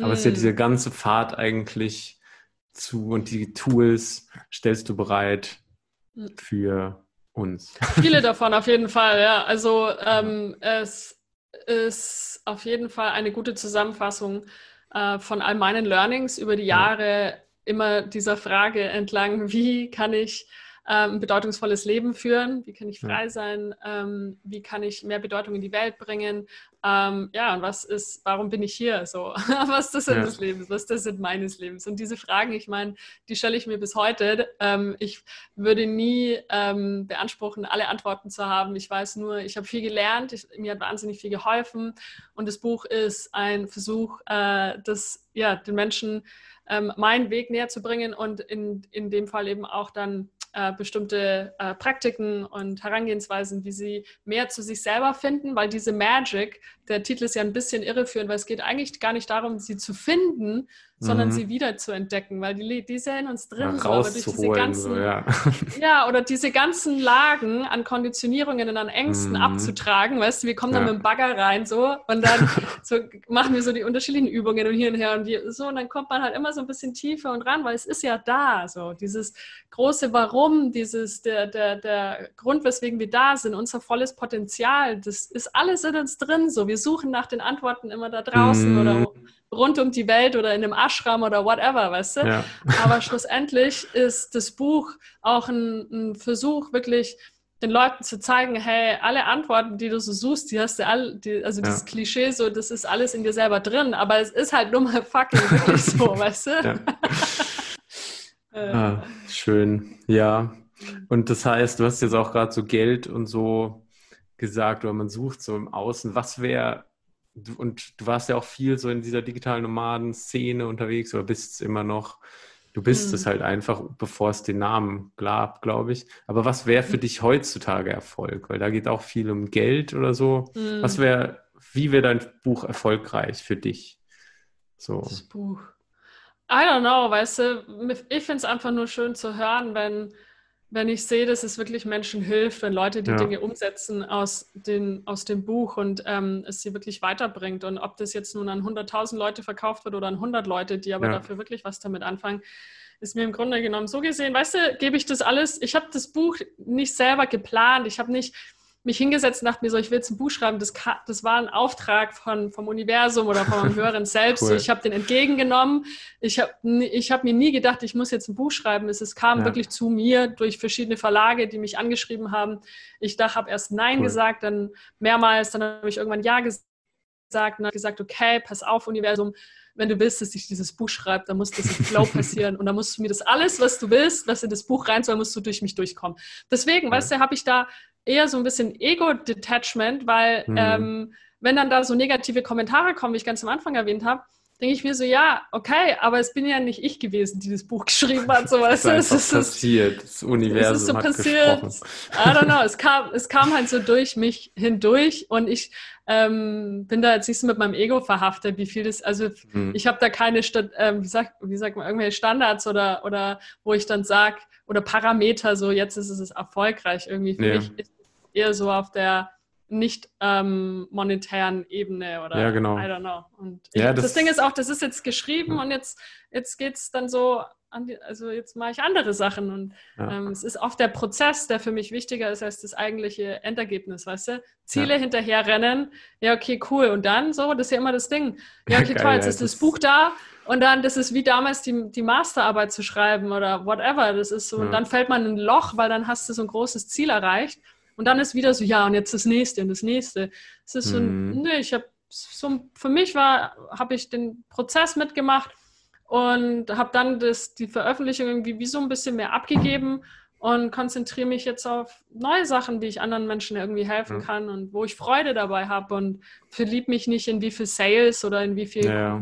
[0.00, 0.56] Aber es ist ja diese mm.
[0.56, 2.20] ganze Fahrt eigentlich
[2.72, 5.58] zu und die Tools stellst du bereit
[6.14, 6.26] mm.
[6.36, 7.74] für uns.
[8.00, 9.44] Viele davon auf jeden Fall, ja.
[9.44, 11.20] Also ähm, es
[11.66, 14.44] ist auf jeden Fall eine gute Zusammenfassung
[14.92, 17.34] äh, von all meinen Learnings über die Jahre, ja.
[17.64, 20.48] immer dieser Frage entlang, wie kann ich
[20.86, 25.54] ein bedeutungsvolles Leben führen, wie kann ich frei sein, ähm, wie kann ich mehr Bedeutung
[25.54, 26.46] in die Welt bringen,
[26.86, 29.06] ähm, ja, und was ist, warum bin ich hier?
[29.06, 29.34] So,
[29.66, 30.24] was ist das Sinn ja.
[30.24, 30.70] des Lebens?
[30.70, 31.86] Was ist das Sinn meines Lebens?
[31.88, 32.94] Und diese Fragen, ich meine,
[33.28, 34.48] die stelle ich mir bis heute.
[34.60, 35.24] Ähm, ich
[35.56, 38.76] würde nie ähm, beanspruchen, alle Antworten zu haben.
[38.76, 41.94] Ich weiß nur, ich habe viel gelernt, ich, mir hat wahnsinnig viel geholfen.
[42.34, 46.24] Und das Buch ist ein Versuch, äh, das, ja, den Menschen
[46.68, 50.72] ähm, meinen Weg näher zu bringen und in, in dem Fall eben auch dann äh,
[50.72, 56.62] bestimmte äh, Praktiken und Herangehensweisen, wie sie mehr zu sich selber finden, weil diese Magic,
[56.88, 59.76] der Titel ist ja ein bisschen irreführend, weil es geht eigentlich gar nicht darum, sie
[59.76, 60.66] zu finden,
[60.98, 61.32] sondern mhm.
[61.32, 64.24] sie wieder zu entdecken, weil die, die sind in uns drin, ja, so, aber durch
[64.24, 65.24] diese ganzen, so, ja.
[65.80, 66.08] ja.
[66.08, 69.42] oder diese ganzen Lagen an Konditionierungen und an Ängsten mhm.
[69.42, 72.48] abzutragen, weißt du, wir kommen dann mit dem Bagger rein so und dann
[72.82, 75.76] so machen wir so die unterschiedlichen Übungen und hier und her und die, so und
[75.76, 78.16] dann kommt man halt immer so ein bisschen tiefer und ran, weil es ist ja
[78.16, 79.34] da, so dieses
[79.70, 85.26] große Warum, dieses der der der Grund, weswegen wir da sind, unser volles Potenzial, das
[85.26, 88.80] ist alles in uns drin, so wir suchen nach den Antworten immer da draußen mhm.
[88.80, 89.06] oder
[89.52, 92.20] rund um die Welt oder in einem Ashram oder whatever, weißt du?
[92.20, 92.44] Ja.
[92.84, 94.92] Aber schlussendlich ist das Buch
[95.22, 97.16] auch ein, ein, Versuch, wirklich
[97.62, 101.16] den Leuten zu zeigen, hey, alle Antworten, die du so suchst, die hast du all,
[101.16, 101.68] die, also ja.
[101.68, 104.82] dieses Klischee so, das ist alles in dir selber drin, aber es ist halt nur
[104.82, 106.50] mal fucking wirklich so, weißt du?
[106.50, 106.74] Ja.
[108.52, 108.72] Äh.
[108.72, 110.56] ah, schön, ja.
[111.10, 113.86] Und das heißt, du hast jetzt auch gerade so Geld und so
[114.38, 116.86] gesagt, oder man sucht so im Außen, was wäre
[117.56, 121.84] und du warst ja auch viel so in dieser digitalen Nomaden-Szene unterwegs oder bist immer
[121.84, 122.18] noch.
[122.72, 123.14] Du bist mhm.
[123.14, 126.06] es halt einfach, bevor es den Namen gab, glaube ich.
[126.26, 127.00] Aber was wäre für mhm.
[127.00, 128.50] dich heutzutage Erfolg?
[128.50, 130.50] Weil da geht auch viel um Geld oder so.
[130.54, 130.82] Mhm.
[130.82, 133.98] Was wäre, wie wäre dein Buch erfolgreich für dich?
[134.76, 135.00] So.
[135.00, 135.60] Das Buch.
[136.50, 140.12] I don't know, weißt du, ich finde es einfach nur schön zu hören, wenn
[140.70, 143.16] wenn ich sehe, dass es wirklich Menschen hilft, wenn Leute die ja.
[143.16, 147.62] Dinge umsetzen aus, den, aus dem Buch und ähm, es sie wirklich weiterbringt.
[147.62, 150.92] Und ob das jetzt nun an 100.000 Leute verkauft wird oder an 100 Leute, die
[150.92, 151.12] aber ja.
[151.12, 152.42] dafür wirklich was damit anfangen,
[153.00, 155.86] ist mir im Grunde genommen so gesehen, weißt du, gebe ich das alles, ich habe
[155.92, 158.34] das Buch nicht selber geplant, ich habe nicht
[158.86, 160.58] mich hingesetzt und dachte mir so, ich will jetzt ein Buch schreiben.
[160.58, 160.72] Das,
[161.06, 164.44] das war ein Auftrag von, vom Universum oder vom höheren Selbst.
[164.44, 164.56] Cool.
[164.56, 165.84] Ich habe den entgegengenommen.
[166.20, 168.88] Ich habe ich hab mir nie gedacht, ich muss jetzt ein Buch schreiben.
[168.88, 169.44] Es, es kam ja.
[169.44, 172.60] wirklich zu mir durch verschiedene Verlage, die mich angeschrieben haben.
[173.00, 174.04] Ich habe erst Nein cool.
[174.04, 174.70] gesagt, dann
[175.00, 179.34] mehrmals, dann habe ich irgendwann Ja gesagt und habe gesagt, okay, pass auf, Universum,
[179.74, 182.66] wenn du willst, dass ich dieses Buch schreibe, dann muss das im Flow passieren und
[182.66, 185.16] dann musst du mir das alles, was du willst, was in das Buch rein soll,
[185.16, 186.16] musst du durch mich durchkommen.
[186.50, 186.92] Deswegen, ja.
[186.92, 187.68] weißt du, habe ich da
[188.06, 190.56] eher so ein bisschen Ego-Detachment, weil mhm.
[190.56, 194.22] ähm, wenn dann da so negative Kommentare kommen, wie ich ganz am Anfang erwähnt habe,
[194.60, 197.64] denke ich mir so, ja, okay, aber es bin ja nicht ich gewesen, die das
[197.64, 198.48] Buch geschrieben hat.
[198.48, 201.62] So, weißt es ist passiert, das Universum es ist so hat passiert.
[201.62, 201.88] Gesprochen.
[202.14, 205.72] I don't know, es kam, es kam halt so durch mich hindurch und ich
[206.06, 209.72] ähm, bin da jetzt nicht so mit meinem Ego verhaftet, wie viel das, also mhm.
[209.74, 210.40] ich habe da keine,
[210.78, 214.36] ähm, wie, sagt, wie sagt man, irgendwelche Standards oder, oder wo ich dann sage,
[214.66, 217.34] oder Parameter, so jetzt ist es erfolgreich irgendwie.
[217.34, 217.54] Für ja.
[217.56, 217.72] mich
[218.36, 219.30] eher so auf der
[219.68, 222.78] nicht ähm, monetären Ebene oder ja, genau.
[222.78, 223.24] I don't know.
[223.36, 225.62] Und ich, ja, das, das, Ding ist auch, das ist jetzt geschrieben ja.
[225.62, 225.98] und jetzt,
[226.30, 227.42] jetzt geht es dann so
[227.80, 229.50] die, also jetzt mache ich andere Sachen.
[229.50, 230.10] Und ja.
[230.10, 234.06] ähm, es ist oft der Prozess, der für mich wichtiger ist als das eigentliche Endergebnis,
[234.06, 234.42] weißt du?
[234.64, 235.00] Ziele ja.
[235.00, 236.86] hinterherrennen, ja, okay, cool.
[236.86, 238.38] Und dann so, das ist ja immer das Ding.
[238.68, 240.12] Ja, okay, toll, jetzt ist das Buch da
[240.46, 244.12] und dann, das ist wie damals die, die Masterarbeit zu schreiben oder whatever.
[244.12, 246.42] Das ist so, und dann fällt man in ein Loch, weil dann hast du so
[246.42, 247.60] ein großes Ziel erreicht.
[247.96, 250.30] Und dann ist wieder so, ja, und jetzt das nächste und das nächste.
[250.64, 251.42] Es ist so, mhm.
[251.42, 255.50] nö, ich habe so, für mich war, habe ich den Prozess mitgemacht
[256.04, 260.02] und habe dann das, die Veröffentlichung irgendwie wie so ein bisschen mehr abgegeben
[260.38, 264.26] und konzentriere mich jetzt auf neue Sachen, wie ich anderen Menschen irgendwie helfen ja.
[264.26, 268.24] kann und wo ich Freude dabei habe und verlieb mich nicht in wie viel Sales
[268.24, 269.20] oder in wie viel ja.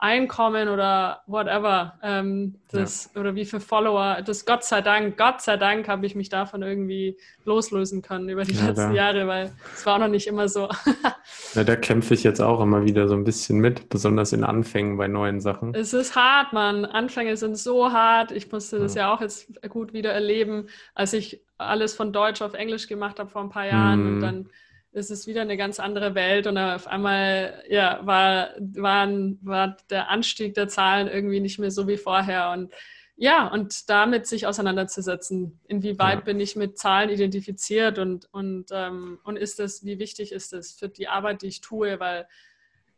[0.00, 3.20] Einkommen oder whatever, ähm, das, ja.
[3.20, 6.62] oder wie viele Follower, das Gott sei Dank, Gott sei Dank habe ich mich davon
[6.62, 8.92] irgendwie loslösen können über die ja, letzten da.
[8.92, 10.68] Jahre, weil es war noch nicht immer so.
[11.54, 14.98] ja, da kämpfe ich jetzt auch immer wieder so ein bisschen mit, besonders in Anfängen
[14.98, 15.74] bei neuen Sachen.
[15.74, 16.84] Es ist hart, Mann.
[16.84, 18.30] Anfänge sind so hart.
[18.30, 22.54] Ich musste das ja auch jetzt gut wieder erleben, als ich alles von Deutsch auf
[22.54, 24.14] Englisch gemacht habe vor ein paar Jahren mhm.
[24.14, 24.50] und dann
[24.98, 30.10] es ist wieder eine ganz andere Welt und auf einmal ja, war, waren, war der
[30.10, 32.72] Anstieg der Zahlen irgendwie nicht mehr so wie vorher und
[33.20, 35.58] ja, und damit sich auseinanderzusetzen.
[35.66, 36.24] Inwieweit ja.
[36.24, 40.72] bin ich mit Zahlen identifiziert und, und, ähm, und ist das, wie wichtig ist es
[40.72, 41.98] für die Arbeit, die ich tue?
[41.98, 42.28] Weil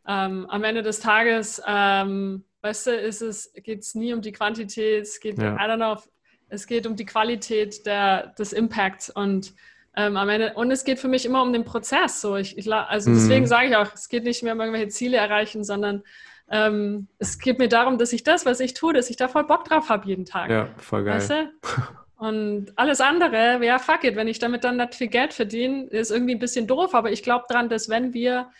[0.06, 4.32] ähm, am Ende des Tages, ähm, weißt du, ist es, geht es nie um die
[4.32, 5.54] Quantität, es geht, ja.
[5.54, 5.96] I don't know,
[6.50, 9.54] es geht um die Qualität der, des Impacts und
[10.06, 12.20] ähm, am Ende, und es geht für mich immer um den Prozess.
[12.20, 12.36] So.
[12.36, 13.14] Ich, ich also mhm.
[13.14, 16.02] deswegen sage ich auch, es geht nicht mehr um irgendwelche Ziele erreichen, sondern
[16.50, 19.44] ähm, es geht mir darum, dass ich das, was ich tue, dass ich da voll
[19.44, 20.50] Bock drauf habe jeden Tag.
[20.50, 21.16] Ja, voll geil.
[21.16, 21.50] Weißt du?
[22.16, 26.10] Und alles andere, ja, fuck it, wenn ich damit dann nicht viel Geld verdiene, ist
[26.10, 28.50] irgendwie ein bisschen doof, aber ich glaube daran, dass wenn wir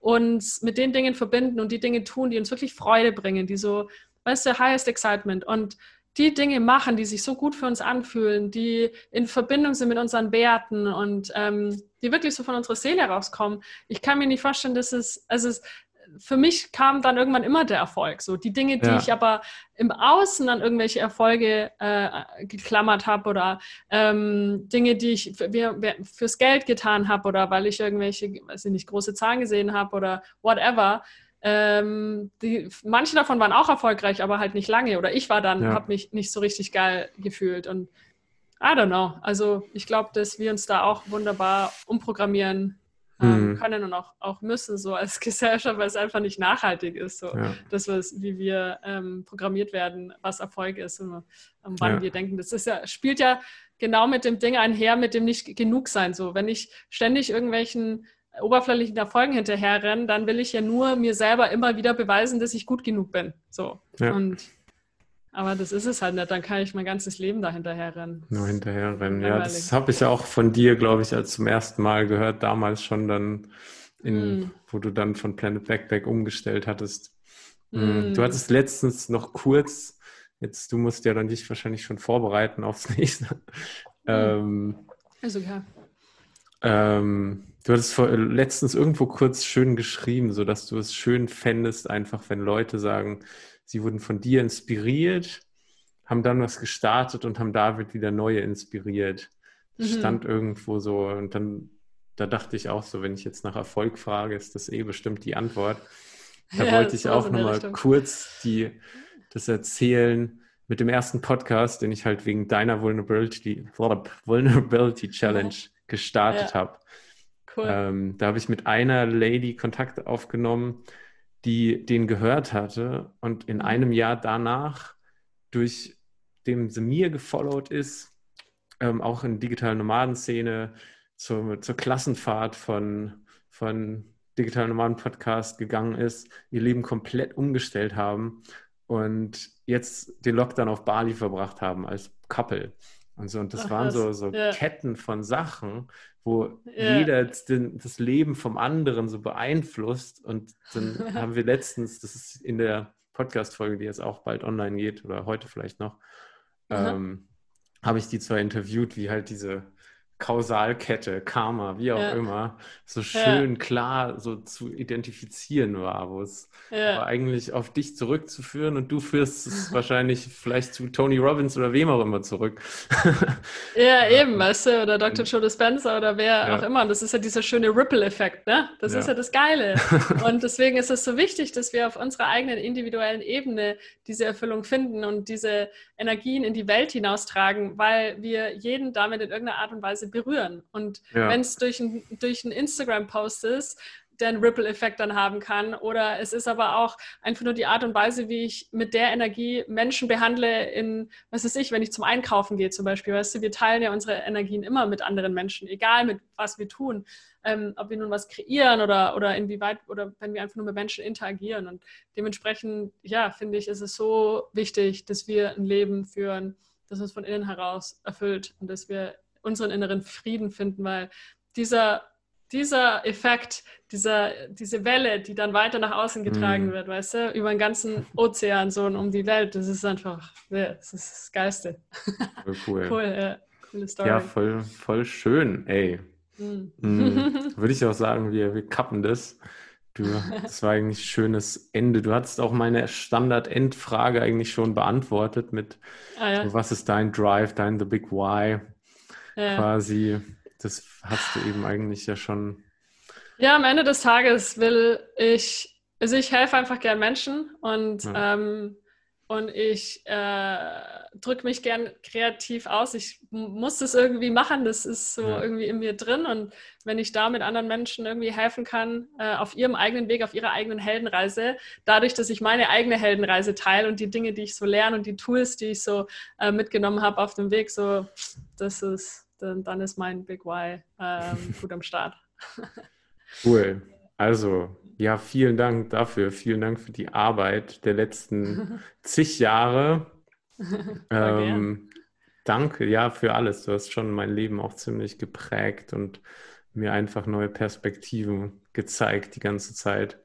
[0.00, 3.56] uns mit den Dingen verbinden und die Dinge tun, die uns wirklich Freude bringen, die
[3.56, 3.88] so,
[4.24, 5.76] weißt du, highest excitement und
[6.16, 9.98] die Dinge machen, die sich so gut für uns anfühlen, die in Verbindung sind mit
[9.98, 13.62] unseren Werten und ähm, die wirklich so von unserer Seele rauskommen.
[13.88, 15.62] Ich kann mir nicht vorstellen, dass es, also es,
[16.18, 18.22] für mich kam dann irgendwann immer der Erfolg.
[18.22, 18.98] So die Dinge, die ja.
[18.98, 19.42] ich aber
[19.74, 23.58] im Außen an irgendwelche Erfolge äh, geklammert habe oder
[23.90, 25.50] ähm, Dinge, die ich für,
[26.02, 29.96] fürs Geld getan habe oder weil ich irgendwelche, weiß ich nicht, große Zahlen gesehen habe
[29.96, 31.02] oder whatever,
[31.46, 34.98] ähm, die, manche davon waren auch erfolgreich, aber halt nicht lange.
[34.98, 35.74] Oder ich war dann, ja.
[35.74, 37.66] habe mich nicht so richtig geil gefühlt.
[37.66, 37.90] Und
[38.62, 39.18] I don't know.
[39.20, 42.80] Also ich glaube, dass wir uns da auch wunderbar umprogrammieren
[43.20, 43.56] ähm, mhm.
[43.58, 47.18] können und auch, auch müssen, so als Gesellschaft, weil es einfach nicht nachhaltig ist.
[47.18, 47.26] So.
[47.26, 47.54] Ja.
[47.68, 51.24] Das, was, wie wir ähm, programmiert werden, was Erfolg ist und
[51.62, 52.00] wann ja.
[52.00, 52.38] wir denken.
[52.38, 53.38] Das ist ja, spielt ja
[53.76, 56.14] genau mit dem Ding einher, mit dem nicht genug sein.
[56.14, 58.06] So, wenn ich ständig irgendwelchen
[58.40, 62.66] oberflächlichen Erfolgen hinterherrennen, dann will ich ja nur mir selber immer wieder beweisen, dass ich
[62.66, 63.32] gut genug bin.
[63.50, 63.80] So.
[63.98, 64.12] Ja.
[64.12, 64.38] Und
[65.34, 68.24] aber das ist es halt nicht, dann kann ich mein ganzes Leben da hinterherrennen.
[68.28, 69.40] Nur hinterherrennen, ja.
[69.40, 72.84] Das habe ich ja auch von dir, glaube ich, als zum ersten Mal gehört, damals
[72.84, 73.48] schon dann,
[74.04, 74.50] in, mm.
[74.68, 77.16] wo du dann von Planet Backpack umgestellt hattest.
[77.72, 78.14] Mm.
[78.14, 79.98] Du hattest letztens noch kurz,
[80.38, 83.34] jetzt du musst ja dann dich wahrscheinlich schon vorbereiten aufs nächste.
[84.04, 84.10] Mm.
[84.10, 84.78] Ähm,
[85.20, 85.62] ist okay.
[86.62, 91.88] Ähm, Du hattest vor, letztens irgendwo kurz schön geschrieben, so dass du es schön fändest,
[91.88, 93.20] einfach wenn Leute sagen,
[93.64, 95.40] sie wurden von dir inspiriert,
[96.04, 99.30] haben dann was gestartet und haben David wieder neue inspiriert.
[99.78, 99.84] Mhm.
[99.84, 101.70] Stand irgendwo so und dann,
[102.16, 105.24] da dachte ich auch so, wenn ich jetzt nach Erfolg frage, ist das eh bestimmt
[105.24, 105.78] die Antwort.
[106.56, 108.70] Da ja, wollte ich auch nochmal kurz die,
[109.30, 115.54] das erzählen mit dem ersten Podcast, den ich halt wegen deiner Vulnerability, Vulnerability Challenge
[115.86, 116.54] gestartet ja.
[116.54, 116.78] habe.
[117.56, 117.66] Cool.
[117.68, 120.82] Ähm, da habe ich mit einer Lady Kontakt aufgenommen,
[121.44, 123.62] die den gehört hatte und in mhm.
[123.62, 124.94] einem Jahr danach
[125.54, 125.96] durch
[126.46, 128.12] dem sie mir gefollowt ist,
[128.80, 130.74] ähm, auch in digitalen Nomadenszene
[131.16, 134.04] zur, zur Klassenfahrt von, von
[134.36, 138.42] Digital Nomaden Podcast gegangen ist, ihr Leben komplett umgestellt haben
[138.86, 142.72] und jetzt den Lockdown auf Bali verbracht haben als Couple.
[143.16, 144.50] Und so, und das Ach, waren so, so ja.
[144.52, 145.88] Ketten von Sachen,
[146.24, 146.98] wo ja.
[146.98, 150.24] jeder den, das Leben vom anderen so beeinflusst.
[150.24, 154.76] Und dann haben wir letztens, das ist in der Podcast-Folge, die jetzt auch bald online
[154.76, 155.98] geht oder heute vielleicht noch,
[156.70, 157.28] ähm,
[157.82, 159.62] habe ich die zwar interviewt, wie halt diese
[160.18, 162.12] Kausalkette, Karma, wie auch ja.
[162.12, 162.56] immer,
[162.86, 163.58] so schön ja.
[163.58, 167.02] klar so zu identifizieren war, wo es ja.
[167.04, 171.88] eigentlich auf dich zurückzuführen und du führst es wahrscheinlich vielleicht zu Tony Robbins oder wem
[171.90, 172.60] auch immer zurück.
[173.76, 175.24] ja, eben, weißt du, oder Dr.
[175.24, 176.82] Joe Dispenza oder wer auch immer.
[176.82, 178.68] Und das ist ja dieser schöne Ripple-Effekt, ne?
[178.80, 179.74] Das ist ja das Geile.
[180.26, 184.64] und deswegen ist es so wichtig, dass wir auf unserer eigenen individuellen Ebene diese Erfüllung
[184.64, 189.72] finden und diese Energien in die Welt hinaustragen, weil wir jeden damit in irgendeiner Art
[189.72, 190.62] und Weise berühren.
[190.72, 191.28] Und ja.
[191.28, 193.78] wenn es durch, ein, durch einen Instagram-Post ist,
[194.20, 195.74] der einen Ripple-Effekt dann haben kann.
[195.74, 199.08] Oder es ist aber auch einfach nur die Art und Weise, wie ich mit der
[199.12, 203.12] Energie Menschen behandle in, was weiß ich, wenn ich zum Einkaufen gehe zum Beispiel.
[203.14, 206.68] Weißt du, wir teilen ja unsere Energien immer mit anderen Menschen, egal mit was wir
[206.68, 207.04] tun.
[207.42, 210.74] Ähm, ob wir nun was kreieren oder, oder inwieweit, oder wenn wir einfach nur mit
[210.74, 211.66] Menschen interagieren.
[211.66, 211.82] Und
[212.16, 216.56] dementsprechend, ja, finde ich, ist es so wichtig, dass wir ein Leben führen,
[216.88, 221.10] das uns von innen heraus erfüllt und dass wir unseren inneren Frieden finden, weil
[221.56, 222.02] dieser,
[222.52, 226.72] dieser Effekt, dieser, diese Welle, die dann weiter nach außen getragen mm.
[226.72, 230.32] wird, weißt du, über den ganzen Ozean so und um die Welt, das ist einfach,
[230.50, 231.80] ja, das ist das Geiste.
[232.44, 232.86] Voll cool.
[232.90, 233.38] cool, ja.
[233.70, 234.08] Coole Story.
[234.08, 236.00] Ja, voll, voll schön, ey.
[236.38, 236.70] Mm.
[236.78, 237.52] Mm.
[237.56, 239.38] Würde ich auch sagen, wir, wir kappen das.
[239.94, 240.04] Du,
[240.42, 242.02] das war eigentlich ein schönes Ende.
[242.02, 245.78] Du hattest auch meine Standard-Endfrage eigentlich schon beantwortet mit,
[246.18, 246.48] ah, ja.
[246.48, 248.60] so, was ist dein Drive, dein The Big Why?
[249.36, 249.56] Ja.
[249.56, 250.20] quasi.
[250.60, 252.62] Das hast du eben eigentlich ja schon.
[253.38, 258.34] Ja, am Ende des Tages will ich, also ich helfe einfach gern Menschen und, ja.
[258.34, 258.76] ähm,
[259.26, 260.68] und ich äh,
[261.14, 262.94] drücke mich gern kreativ aus.
[262.94, 265.42] Ich muss das irgendwie machen, das ist so ja.
[265.42, 266.26] irgendwie in mir drin.
[266.26, 266.52] Und
[266.84, 270.34] wenn ich da mit anderen Menschen irgendwie helfen kann, äh, auf ihrem eigenen Weg, auf
[270.34, 274.56] ihrer eigenen Heldenreise, dadurch, dass ich meine eigene Heldenreise teile und die Dinge, die ich
[274.56, 276.06] so lerne und die Tools, die ich so
[276.38, 278.06] äh, mitgenommen habe auf dem Weg, so,
[278.58, 282.14] das ist dann, dann ist mein Big Why ähm, gut am Start.
[283.44, 283.82] Cool.
[284.16, 286.30] Also, ja, vielen Dank dafür.
[286.30, 290.06] Vielen Dank für die Arbeit der letzten zig Jahre.
[291.10, 291.90] ähm,
[292.44, 293.64] danke, ja, für alles.
[293.64, 296.20] Du hast schon mein Leben auch ziemlich geprägt und
[296.74, 300.20] mir einfach neue Perspektiven gezeigt die ganze Zeit.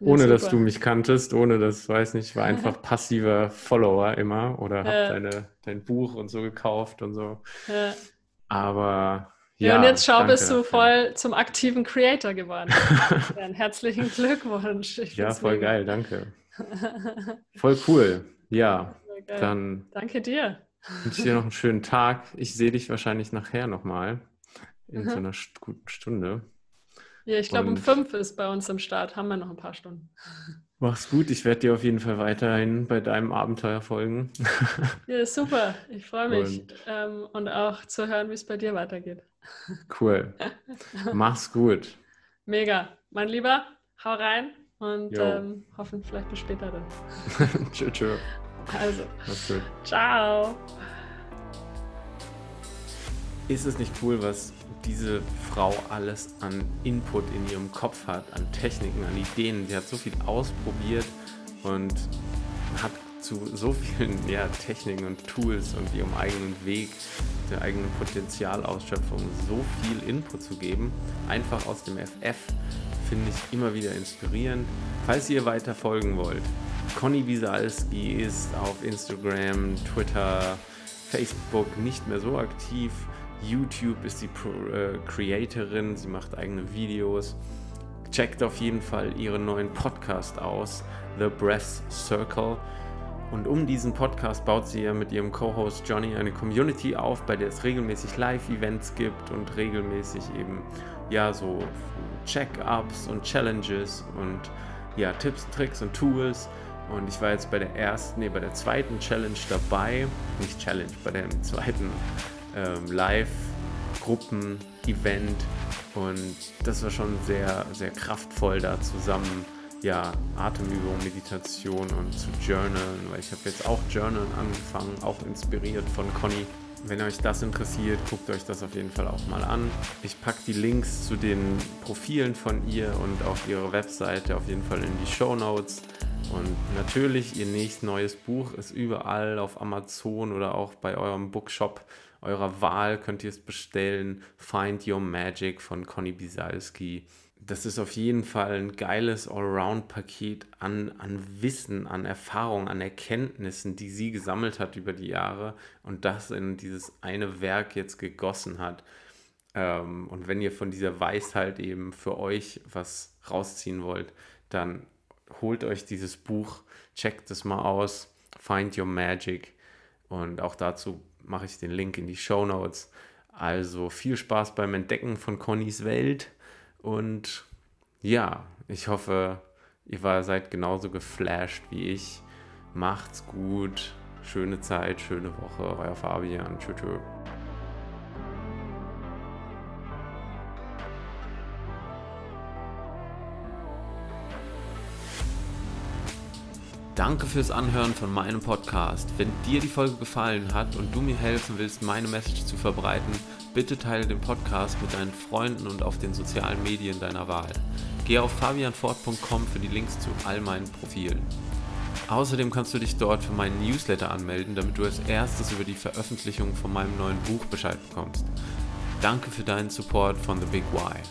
[0.00, 4.16] Ohne ja, dass du mich kanntest, ohne das, weiß nicht, ich war einfach passiver Follower
[4.18, 5.08] immer oder habe ja.
[5.08, 7.42] deine, dein Buch und so gekauft und so.
[7.66, 7.94] Ja.
[8.48, 9.68] Aber ja.
[9.68, 12.70] ja und jetzt schau, bist du voll zum aktiven Creator geworden.
[13.36, 14.98] ja, herzlichen Glückwunsch.
[14.98, 15.66] Ich ja, voll mega.
[15.66, 16.32] geil, danke.
[17.56, 18.24] Voll cool.
[18.48, 19.88] Ja, dann.
[19.92, 20.66] Danke dir.
[21.02, 22.22] Wünsche dir noch einen schönen Tag.
[22.36, 24.20] Ich sehe dich wahrscheinlich nachher nochmal
[24.88, 25.10] in mhm.
[25.10, 26.42] so einer guten Stunde.
[27.24, 29.16] Ja, ich glaube, um fünf ist bei uns im Start.
[29.16, 30.10] Haben wir noch ein paar Stunden.
[30.78, 34.30] Mach's gut, ich werde dir auf jeden Fall weiterhin bei deinem Abenteuer folgen.
[35.06, 36.60] Ja, super, ich freue mich.
[36.60, 39.22] Und, ähm, und auch zu hören, wie es bei dir weitergeht.
[40.00, 40.34] Cool.
[41.12, 41.96] Mach's gut.
[42.44, 42.88] Mega.
[43.10, 43.64] Mein Lieber,
[44.04, 47.72] hau rein und ähm, hoffen vielleicht bis später dann.
[47.72, 48.16] tschö, tschö.
[48.78, 49.62] Also, Mach's gut.
[49.84, 50.56] ciao.
[53.48, 54.52] Ist es nicht cool, was
[54.86, 55.20] diese
[55.50, 59.66] Frau alles an Input in ihrem Kopf hat, an Techniken, an Ideen.
[59.68, 61.06] Sie hat so viel ausprobiert
[61.62, 61.94] und
[62.82, 66.90] hat zu so vielen ja, Techniken und Tools und ihrem eigenen Weg,
[67.50, 69.18] der eigenen Potenzialausschöpfung
[69.48, 70.92] so viel Input zu geben.
[71.28, 72.36] Einfach aus dem FF
[73.08, 74.66] finde ich immer wieder inspirierend.
[75.06, 76.42] Falls ihr weiter folgen wollt,
[76.94, 80.56] Conny Wiesalski ist auf Instagram, Twitter,
[81.10, 82.92] Facebook nicht mehr so aktiv.
[83.42, 87.36] YouTube ist die Pro äh, Creatorin, sie macht eigene Videos.
[88.10, 90.84] Checkt auf jeden Fall ihren neuen Podcast aus,
[91.18, 92.56] The Breath Circle.
[93.32, 97.36] Und um diesen Podcast baut sie ja mit ihrem Co-Host Johnny eine Community auf, bei
[97.36, 100.62] der es regelmäßig Live-Events gibt und regelmäßig eben
[101.10, 101.58] ja so
[102.24, 104.40] Check-ups und Challenges und
[104.96, 106.48] ja Tipps, Tricks und Tools.
[106.94, 110.06] Und ich war jetzt bei der ersten, nee, bei der zweiten Challenge dabei,
[110.40, 111.90] nicht Challenge, bei dem zweiten
[112.56, 115.44] ähm, Live-Gruppen-Event
[115.94, 116.34] und
[116.64, 119.44] das war schon sehr, sehr kraftvoll da zusammen.
[119.82, 125.86] Ja, Atemübung, Meditation und zu Journalen, weil ich habe jetzt auch Journalen angefangen, auch inspiriert
[125.90, 126.46] von Conny.
[126.84, 129.70] Wenn euch das interessiert, guckt euch das auf jeden Fall auch mal an.
[130.02, 134.62] Ich packe die Links zu den Profilen von ihr und auch ihre Webseite auf jeden
[134.62, 135.82] Fall in die Show Notes.
[136.32, 141.84] Und natürlich, ihr nächstes neues Buch ist überall auf Amazon oder auch bei eurem Bookshop
[142.26, 144.22] eurer Wahl könnt ihr es bestellen.
[144.36, 147.06] Find Your Magic von Conny Bisalski.
[147.38, 153.76] Das ist auf jeden Fall ein geiles Allround-Paket an, an Wissen, an Erfahrung, an Erkenntnissen,
[153.76, 155.54] die sie gesammelt hat über die Jahre
[155.84, 158.82] und das in dieses eine Werk jetzt gegossen hat.
[159.54, 164.12] Ähm, und wenn ihr von dieser Weisheit eben für euch was rausziehen wollt,
[164.48, 164.86] dann
[165.40, 166.62] holt euch dieses Buch,
[166.94, 169.54] checkt es mal aus, Find Your Magic.
[170.08, 172.90] Und auch dazu mache ich den Link in die Show Notes.
[173.32, 176.30] Also viel Spaß beim Entdecken von Connys Welt.
[176.78, 177.44] Und
[178.00, 179.42] ja, ich hoffe,
[179.84, 182.22] ihr seid genauso geflasht wie ich.
[182.74, 183.92] Macht's gut.
[184.22, 185.78] Schöne Zeit, schöne Woche.
[185.78, 186.58] Euer Fabian.
[186.58, 187.15] Tschüss.
[196.96, 199.10] Danke fürs Anhören von meinem Podcast.
[199.18, 203.12] Wenn dir die Folge gefallen hat und du mir helfen willst, meine Message zu verbreiten,
[203.52, 207.52] bitte teile den Podcast mit deinen Freunden und auf den sozialen Medien deiner Wahl.
[208.06, 211.20] Geh auf fabianfort.com für die Links zu all meinen Profilen.
[212.08, 215.74] Außerdem kannst du dich dort für meinen Newsletter anmelden, damit du als erstes über die
[215.74, 218.24] Veröffentlichung von meinem neuen Buch Bescheid bekommst.
[219.02, 221.02] Danke für deinen Support von The Big Why.